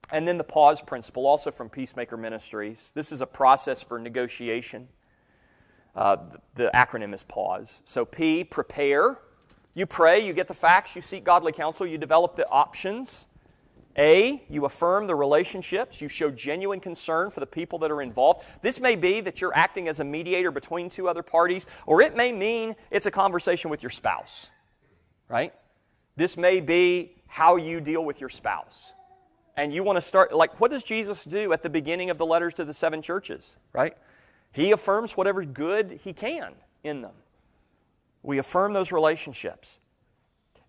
And 0.09 0.25
then 0.25 0.37
the 0.37 0.45
pause 0.45 0.81
principle, 0.81 1.27
also 1.27 1.51
from 1.51 1.69
Peacemaker 1.69 2.15
Ministries. 2.15 2.93
This 2.95 3.11
is 3.11 3.21
a 3.21 3.27
process 3.27 3.83
for 3.83 3.99
negotiation. 3.99 4.87
Uh, 5.97 6.17
the 6.53 6.69
acronym 6.75 7.13
is 7.13 7.23
PAUSE. 7.23 7.81
So 7.83 8.05
P, 8.05 8.43
prepare. 8.43 9.17
You 9.73 9.87
pray, 9.87 10.25
you 10.25 10.31
get 10.31 10.47
the 10.47 10.53
facts, 10.53 10.95
you 10.95 11.01
seek 11.01 11.23
godly 11.23 11.51
counsel, 11.51 11.87
you 11.87 11.97
develop 11.97 12.35
the 12.35 12.47
options. 12.49 13.27
A, 13.97 14.43
you 14.47 14.65
affirm 14.65 15.07
the 15.07 15.15
relationships, 15.15 15.99
you 15.99 16.07
show 16.07 16.29
genuine 16.29 16.79
concern 16.79 17.31
for 17.31 17.39
the 17.39 17.47
people 17.47 17.79
that 17.79 17.89
are 17.89 18.03
involved. 18.03 18.45
This 18.61 18.79
may 18.79 18.95
be 18.95 19.21
that 19.21 19.41
you're 19.41 19.55
acting 19.55 19.87
as 19.87 19.99
a 19.99 20.03
mediator 20.03 20.51
between 20.51 20.87
two 20.87 21.07
other 21.07 21.23
parties, 21.23 21.65
or 21.87 22.03
it 22.03 22.15
may 22.15 22.31
mean 22.31 22.75
it's 22.91 23.07
a 23.07 23.11
conversation 23.11 23.71
with 23.71 23.81
your 23.81 23.89
spouse, 23.89 24.51
right? 25.27 25.51
This 26.15 26.37
may 26.37 26.61
be 26.61 27.15
how 27.25 27.55
you 27.55 27.81
deal 27.81 28.05
with 28.05 28.21
your 28.21 28.29
spouse. 28.29 28.93
And 29.55 29.73
you 29.73 29.81
want 29.81 29.97
to 29.97 30.01
start, 30.01 30.31
like, 30.31 30.59
what 30.59 30.69
does 30.69 30.83
Jesus 30.83 31.23
do 31.25 31.51
at 31.51 31.63
the 31.63 31.69
beginning 31.69 32.11
of 32.11 32.19
the 32.19 32.25
letters 32.25 32.53
to 32.55 32.65
the 32.65 32.75
seven 32.75 33.01
churches, 33.01 33.55
right? 33.73 33.97
He 34.57 34.71
affirms 34.71 35.15
whatever 35.15 35.45
good 35.45 35.99
he 36.03 36.13
can 36.13 36.51
in 36.83 37.03
them. 37.03 37.11
We 38.23 38.39
affirm 38.39 38.73
those 38.73 38.91
relationships. 38.91 39.79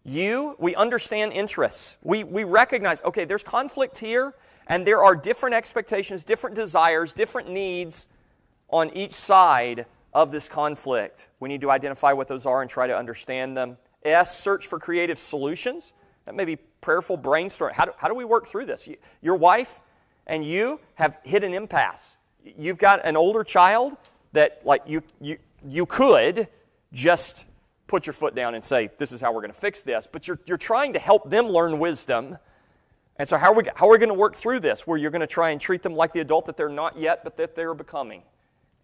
You, 0.04 0.56
we 0.58 0.74
understand 0.74 1.32
interests. 1.32 1.96
We, 2.02 2.22
we 2.22 2.44
recognize, 2.44 3.00
okay, 3.02 3.24
there's 3.24 3.42
conflict 3.42 3.96
here, 3.96 4.34
and 4.66 4.86
there 4.86 5.02
are 5.02 5.16
different 5.16 5.54
expectations, 5.54 6.22
different 6.22 6.54
desires, 6.54 7.14
different 7.14 7.48
needs 7.48 8.08
on 8.68 8.94
each 8.94 9.14
side 9.14 9.86
of 10.12 10.32
this 10.32 10.50
conflict. 10.50 11.30
We 11.40 11.48
need 11.48 11.62
to 11.62 11.70
identify 11.70 12.12
what 12.12 12.28
those 12.28 12.44
are 12.44 12.60
and 12.60 12.68
try 12.68 12.88
to 12.88 12.96
understand 12.96 13.56
them. 13.56 13.78
S, 14.02 14.38
search 14.38 14.66
for 14.66 14.78
creative 14.78 15.18
solutions. 15.18 15.94
That 16.26 16.34
may 16.34 16.44
be 16.44 16.56
prayerful 16.82 17.16
brainstorm. 17.16 17.72
How 17.72 17.86
do, 17.86 17.92
how 17.96 18.08
do 18.08 18.14
we 18.14 18.26
work 18.26 18.48
through 18.48 18.66
this? 18.66 18.86
Your 19.22 19.36
wife 19.36 19.80
and 20.26 20.44
you 20.44 20.78
have 20.96 21.16
hit 21.24 21.42
an 21.42 21.54
impasse 21.54 22.17
you've 22.58 22.78
got 22.78 23.04
an 23.04 23.16
older 23.16 23.44
child 23.44 23.96
that 24.32 24.60
like 24.64 24.82
you 24.86 25.02
you 25.20 25.38
you 25.68 25.86
could 25.86 26.48
just 26.92 27.44
put 27.86 28.06
your 28.06 28.12
foot 28.12 28.34
down 28.34 28.54
and 28.54 28.64
say 28.64 28.90
this 28.98 29.12
is 29.12 29.20
how 29.20 29.32
we're 29.32 29.40
going 29.40 29.52
to 29.52 29.58
fix 29.58 29.82
this 29.82 30.06
but 30.10 30.28
you're, 30.28 30.38
you're 30.46 30.58
trying 30.58 30.92
to 30.92 30.98
help 30.98 31.28
them 31.28 31.46
learn 31.46 31.78
wisdom. 31.78 32.38
And 33.16 33.28
so 33.28 33.36
how 33.36 33.52
are 33.52 33.54
we, 33.54 33.64
how 33.74 33.88
are 33.88 33.92
we 33.92 33.98
going 33.98 34.10
to 34.10 34.14
work 34.14 34.36
through 34.36 34.60
this 34.60 34.86
where 34.86 34.96
you're 34.96 35.10
going 35.10 35.22
to 35.22 35.26
try 35.26 35.50
and 35.50 35.60
treat 35.60 35.82
them 35.82 35.94
like 35.94 36.12
the 36.12 36.20
adult 36.20 36.46
that 36.46 36.56
they're 36.56 36.68
not 36.68 36.96
yet 36.98 37.24
but 37.24 37.36
that 37.38 37.56
they're 37.56 37.74
becoming 37.74 38.22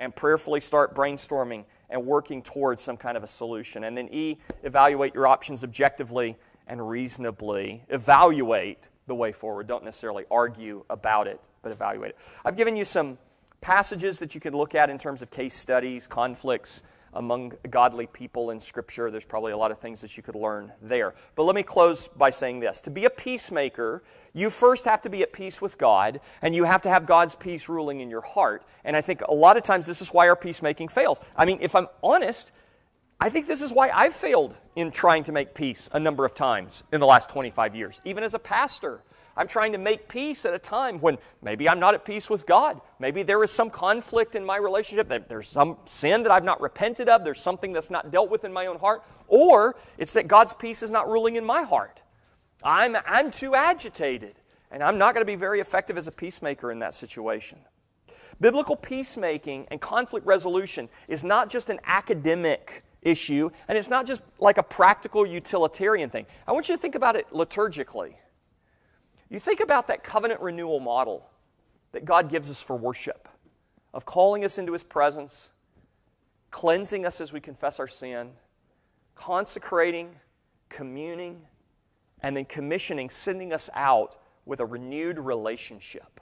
and 0.00 0.14
prayerfully 0.14 0.60
start 0.60 0.94
brainstorming 0.94 1.64
and 1.88 2.04
working 2.04 2.42
towards 2.42 2.82
some 2.82 2.96
kind 2.96 3.16
of 3.16 3.22
a 3.22 3.28
solution? 3.28 3.84
And 3.84 3.96
then 3.96 4.08
e 4.12 4.38
evaluate 4.64 5.14
your 5.14 5.28
options 5.28 5.62
objectively 5.62 6.36
and 6.66 6.88
reasonably. 6.88 7.84
Evaluate 7.90 8.88
the 9.06 9.14
way 9.14 9.30
forward. 9.30 9.68
Don't 9.68 9.84
necessarily 9.84 10.24
argue 10.32 10.84
about 10.90 11.28
it 11.28 11.40
but 11.64 11.72
evaluate 11.72 12.10
it. 12.10 12.18
I've 12.44 12.56
given 12.56 12.76
you 12.76 12.84
some 12.84 13.18
passages 13.64 14.18
that 14.18 14.34
you 14.34 14.42
can 14.42 14.52
look 14.52 14.74
at 14.74 14.90
in 14.90 14.98
terms 14.98 15.22
of 15.22 15.30
case 15.30 15.54
studies, 15.54 16.06
conflicts 16.06 16.82
among 17.14 17.54
godly 17.70 18.06
people 18.06 18.50
in 18.50 18.60
Scripture. 18.60 19.10
There's 19.10 19.24
probably 19.24 19.52
a 19.52 19.56
lot 19.56 19.70
of 19.70 19.78
things 19.78 20.02
that 20.02 20.18
you 20.18 20.22
could 20.22 20.34
learn 20.34 20.70
there. 20.82 21.14
But 21.34 21.44
let 21.44 21.54
me 21.56 21.62
close 21.62 22.06
by 22.06 22.28
saying 22.28 22.60
this 22.60 22.82
To 22.82 22.90
be 22.90 23.06
a 23.06 23.10
peacemaker, 23.10 24.02
you 24.34 24.50
first 24.50 24.84
have 24.84 25.00
to 25.00 25.08
be 25.08 25.22
at 25.22 25.32
peace 25.32 25.62
with 25.62 25.78
God, 25.78 26.20
and 26.42 26.54
you 26.54 26.64
have 26.64 26.82
to 26.82 26.90
have 26.90 27.06
God's 27.06 27.34
peace 27.34 27.66
ruling 27.66 28.00
in 28.00 28.10
your 28.10 28.20
heart. 28.20 28.66
And 28.84 28.94
I 28.94 29.00
think 29.00 29.22
a 29.22 29.34
lot 29.34 29.56
of 29.56 29.62
times 29.62 29.86
this 29.86 30.02
is 30.02 30.12
why 30.12 30.28
our 30.28 30.36
peacemaking 30.36 30.88
fails. 30.88 31.18
I 31.34 31.46
mean, 31.46 31.56
if 31.62 31.74
I'm 31.74 31.88
honest, 32.02 32.52
I 33.18 33.30
think 33.30 33.46
this 33.46 33.62
is 33.62 33.72
why 33.72 33.88
I've 33.94 34.14
failed 34.14 34.58
in 34.76 34.90
trying 34.90 35.22
to 35.22 35.32
make 35.32 35.54
peace 35.54 35.88
a 35.92 36.00
number 36.00 36.26
of 36.26 36.34
times 36.34 36.82
in 36.92 37.00
the 37.00 37.06
last 37.06 37.30
25 37.30 37.74
years. 37.74 38.02
Even 38.04 38.24
as 38.24 38.34
a 38.34 38.38
pastor, 38.38 39.00
I'm 39.36 39.48
trying 39.48 39.72
to 39.72 39.78
make 39.78 40.08
peace 40.08 40.44
at 40.44 40.54
a 40.54 40.58
time 40.58 41.00
when 41.00 41.18
maybe 41.42 41.68
I'm 41.68 41.80
not 41.80 41.94
at 41.94 42.04
peace 42.04 42.30
with 42.30 42.46
God. 42.46 42.80
Maybe 42.98 43.22
there 43.22 43.42
is 43.42 43.50
some 43.50 43.68
conflict 43.68 44.36
in 44.36 44.44
my 44.44 44.56
relationship. 44.56 45.08
There's 45.28 45.48
some 45.48 45.78
sin 45.86 46.22
that 46.22 46.30
I've 46.30 46.44
not 46.44 46.60
repented 46.60 47.08
of. 47.08 47.24
There's 47.24 47.40
something 47.40 47.72
that's 47.72 47.90
not 47.90 48.10
dealt 48.10 48.30
with 48.30 48.44
in 48.44 48.52
my 48.52 48.66
own 48.66 48.78
heart. 48.78 49.02
Or 49.26 49.76
it's 49.98 50.12
that 50.12 50.28
God's 50.28 50.54
peace 50.54 50.82
is 50.82 50.92
not 50.92 51.10
ruling 51.10 51.36
in 51.36 51.44
my 51.44 51.62
heart. 51.62 52.02
I'm, 52.62 52.96
I'm 53.06 53.30
too 53.30 53.54
agitated, 53.54 54.36
and 54.70 54.82
I'm 54.82 54.98
not 54.98 55.14
going 55.14 55.22
to 55.22 55.30
be 55.30 55.36
very 55.36 55.60
effective 55.60 55.98
as 55.98 56.06
a 56.06 56.12
peacemaker 56.12 56.70
in 56.70 56.78
that 56.78 56.94
situation. 56.94 57.58
Biblical 58.40 58.76
peacemaking 58.76 59.66
and 59.70 59.80
conflict 59.80 60.26
resolution 60.26 60.88
is 61.08 61.22
not 61.24 61.50
just 61.50 61.70
an 61.70 61.80
academic 61.84 62.82
issue, 63.02 63.50
and 63.68 63.76
it's 63.76 63.88
not 63.88 64.06
just 64.06 64.22
like 64.38 64.58
a 64.58 64.62
practical 64.62 65.26
utilitarian 65.26 66.08
thing. 66.08 66.26
I 66.46 66.52
want 66.52 66.68
you 66.68 66.74
to 66.74 66.80
think 66.80 66.94
about 66.94 67.16
it 67.16 67.30
liturgically. 67.30 68.14
You 69.34 69.40
think 69.40 69.58
about 69.58 69.88
that 69.88 70.04
covenant 70.04 70.40
renewal 70.40 70.78
model 70.78 71.28
that 71.90 72.04
God 72.04 72.30
gives 72.30 72.48
us 72.52 72.62
for 72.62 72.76
worship, 72.76 73.28
of 73.92 74.04
calling 74.06 74.44
us 74.44 74.58
into 74.58 74.72
His 74.72 74.84
presence, 74.84 75.50
cleansing 76.52 77.04
us 77.04 77.20
as 77.20 77.32
we 77.32 77.40
confess 77.40 77.80
our 77.80 77.88
sin, 77.88 78.30
consecrating, 79.16 80.14
communing, 80.68 81.40
and 82.20 82.36
then 82.36 82.44
commissioning, 82.44 83.10
sending 83.10 83.52
us 83.52 83.68
out 83.74 84.14
with 84.46 84.60
a 84.60 84.66
renewed 84.66 85.18
relationship. 85.18 86.20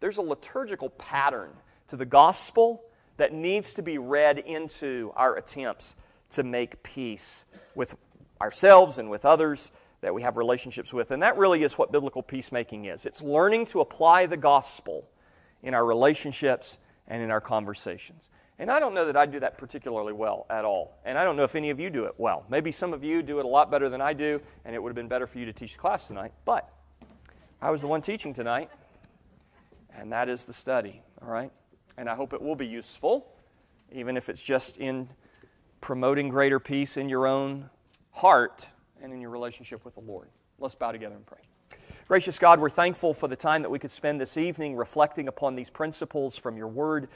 There's 0.00 0.16
a 0.16 0.22
liturgical 0.22 0.88
pattern 0.88 1.50
to 1.88 1.96
the 1.96 2.06
gospel 2.06 2.84
that 3.18 3.34
needs 3.34 3.74
to 3.74 3.82
be 3.82 3.98
read 3.98 4.38
into 4.38 5.12
our 5.14 5.36
attempts 5.36 5.94
to 6.30 6.42
make 6.42 6.82
peace 6.82 7.44
with 7.74 7.98
ourselves 8.40 8.96
and 8.96 9.10
with 9.10 9.26
others 9.26 9.72
that 10.00 10.14
we 10.14 10.22
have 10.22 10.36
relationships 10.36 10.92
with. 10.92 11.10
And 11.10 11.22
that 11.22 11.36
really 11.36 11.62
is 11.62 11.78
what 11.78 11.92
biblical 11.92 12.22
peacemaking 12.22 12.86
is 12.86 13.06
it's 13.06 13.22
learning 13.22 13.66
to 13.66 13.80
apply 13.80 14.26
the 14.26 14.36
gospel 14.36 15.08
in 15.62 15.74
our 15.74 15.84
relationships 15.84 16.78
and 17.08 17.22
in 17.22 17.30
our 17.30 17.40
conversations. 17.40 18.30
And 18.58 18.70
I 18.70 18.80
don't 18.80 18.94
know 18.94 19.04
that 19.04 19.16
I 19.16 19.26
do 19.26 19.38
that 19.40 19.58
particularly 19.58 20.14
well 20.14 20.46
at 20.48 20.64
all. 20.64 20.98
And 21.04 21.18
I 21.18 21.24
don't 21.24 21.36
know 21.36 21.44
if 21.44 21.54
any 21.54 21.70
of 21.70 21.78
you 21.78 21.90
do 21.90 22.04
it 22.04 22.14
well. 22.16 22.44
Maybe 22.48 22.72
some 22.72 22.94
of 22.94 23.04
you 23.04 23.22
do 23.22 23.38
it 23.38 23.44
a 23.44 23.48
lot 23.48 23.70
better 23.70 23.88
than 23.88 24.00
I 24.00 24.14
do, 24.14 24.40
and 24.64 24.74
it 24.74 24.82
would 24.82 24.88
have 24.88 24.96
been 24.96 25.08
better 25.08 25.26
for 25.26 25.38
you 25.38 25.44
to 25.44 25.52
teach 25.52 25.74
the 25.74 25.78
class 25.78 26.06
tonight. 26.06 26.32
But 26.46 26.70
I 27.60 27.70
was 27.70 27.82
the 27.82 27.86
one 27.86 28.00
teaching 28.00 28.32
tonight, 28.32 28.70
and 29.94 30.10
that 30.12 30.28
is 30.28 30.44
the 30.44 30.54
study, 30.54 31.02
all 31.20 31.28
right? 31.28 31.50
And 31.98 32.08
I 32.08 32.14
hope 32.14 32.32
it 32.32 32.40
will 32.40 32.56
be 32.56 32.66
useful, 32.66 33.30
even 33.92 34.16
if 34.16 34.28
it's 34.28 34.42
just 34.42 34.78
in 34.78 35.08
promoting 35.82 36.30
greater 36.30 36.58
peace 36.58 36.96
in 36.96 37.08
your 37.08 37.26
own 37.26 37.68
heart 38.10 38.68
and 39.02 39.12
in 39.12 39.20
your 39.20 39.30
relationship 39.30 39.84
with 39.84 39.94
the 39.94 40.00
Lord. 40.00 40.28
Let's 40.58 40.74
bow 40.74 40.92
together 40.92 41.14
and 41.14 41.26
pray. 41.26 41.40
Gracious 42.08 42.38
God, 42.38 42.60
we're 42.60 42.70
thankful 42.70 43.12
for 43.14 43.28
the 43.28 43.36
time 43.36 43.62
that 43.62 43.70
we 43.70 43.78
could 43.78 43.90
spend 43.90 44.20
this 44.20 44.36
evening 44.36 44.76
reflecting 44.76 45.28
upon 45.28 45.54
these 45.54 45.70
principles 45.70 46.36
from 46.36 46.56
your 46.56 46.68
word. 46.68 47.08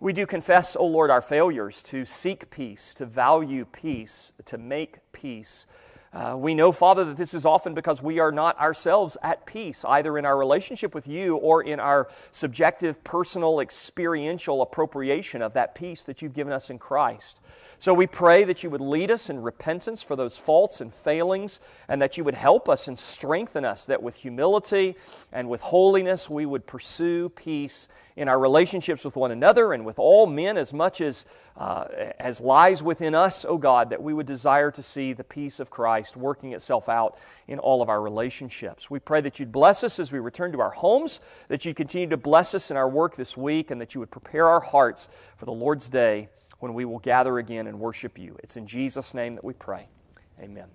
We 0.00 0.12
do 0.12 0.26
confess, 0.26 0.74
O 0.74 0.80
oh 0.80 0.86
Lord, 0.86 1.10
our 1.10 1.22
failures 1.22 1.82
to 1.84 2.04
seek 2.04 2.50
peace, 2.50 2.92
to 2.94 3.06
value 3.06 3.64
peace, 3.64 4.32
to 4.46 4.58
make 4.58 4.98
peace. 5.12 5.66
Uh, 6.12 6.36
we 6.36 6.54
know, 6.54 6.72
Father, 6.72 7.04
that 7.06 7.16
this 7.16 7.32
is 7.32 7.46
often 7.46 7.72
because 7.72 8.02
we 8.02 8.18
are 8.18 8.32
not 8.32 8.60
ourselves 8.60 9.16
at 9.22 9.46
peace, 9.46 9.82
either 9.88 10.18
in 10.18 10.26
our 10.26 10.36
relationship 10.36 10.94
with 10.94 11.08
you 11.08 11.36
or 11.36 11.62
in 11.62 11.80
our 11.80 12.08
subjective, 12.32 13.02
personal, 13.02 13.60
experiential 13.60 14.60
appropriation 14.60 15.40
of 15.40 15.54
that 15.54 15.74
peace 15.74 16.02
that 16.04 16.20
you've 16.20 16.34
given 16.34 16.52
us 16.52 16.68
in 16.68 16.78
Christ. 16.78 17.40
So 17.82 17.92
we 17.92 18.06
pray 18.06 18.44
that 18.44 18.62
you 18.62 18.70
would 18.70 18.80
lead 18.80 19.10
us 19.10 19.28
in 19.28 19.42
repentance 19.42 20.04
for 20.04 20.14
those 20.14 20.36
faults 20.36 20.80
and 20.80 20.94
failings, 20.94 21.58
and 21.88 22.00
that 22.00 22.16
you 22.16 22.22
would 22.22 22.36
help 22.36 22.68
us 22.68 22.86
and 22.86 22.96
strengthen 22.96 23.64
us, 23.64 23.86
that 23.86 24.00
with 24.00 24.14
humility 24.14 24.94
and 25.32 25.48
with 25.48 25.60
holiness 25.62 26.30
we 26.30 26.46
would 26.46 26.64
pursue 26.64 27.28
peace 27.30 27.88
in 28.14 28.28
our 28.28 28.38
relationships 28.38 29.04
with 29.04 29.16
one 29.16 29.32
another 29.32 29.72
and 29.72 29.84
with 29.84 29.98
all 29.98 30.28
men 30.28 30.56
as 30.56 30.72
much 30.72 31.00
as, 31.00 31.26
uh, 31.56 31.86
as 32.20 32.40
lies 32.40 32.84
within 32.84 33.16
us, 33.16 33.44
O 33.44 33.48
oh 33.48 33.58
God, 33.58 33.90
that 33.90 34.00
we 34.00 34.14
would 34.14 34.26
desire 34.26 34.70
to 34.70 34.82
see 34.82 35.12
the 35.12 35.24
peace 35.24 35.58
of 35.58 35.68
Christ 35.68 36.16
working 36.16 36.52
itself 36.52 36.88
out 36.88 37.18
in 37.48 37.58
all 37.58 37.82
of 37.82 37.88
our 37.88 38.00
relationships. 38.00 38.90
We 38.90 39.00
pray 39.00 39.22
that 39.22 39.40
you'd 39.40 39.50
bless 39.50 39.82
us 39.82 39.98
as 39.98 40.12
we 40.12 40.20
return 40.20 40.52
to 40.52 40.60
our 40.60 40.70
homes, 40.70 41.18
that 41.48 41.64
you 41.64 41.74
continue 41.74 42.08
to 42.10 42.16
bless 42.16 42.54
us 42.54 42.70
in 42.70 42.76
our 42.76 42.88
work 42.88 43.16
this 43.16 43.36
week, 43.36 43.72
and 43.72 43.80
that 43.80 43.92
you 43.92 43.98
would 43.98 44.12
prepare 44.12 44.46
our 44.46 44.60
hearts 44.60 45.08
for 45.36 45.46
the 45.46 45.52
Lord's 45.52 45.88
day 45.88 46.28
when 46.62 46.74
we 46.74 46.84
will 46.84 47.00
gather 47.00 47.38
again 47.38 47.66
and 47.66 47.80
worship 47.80 48.16
you. 48.16 48.36
It's 48.44 48.56
in 48.56 48.68
Jesus' 48.68 49.14
name 49.14 49.34
that 49.34 49.42
we 49.42 49.52
pray. 49.52 49.88
Amen. 50.40 50.68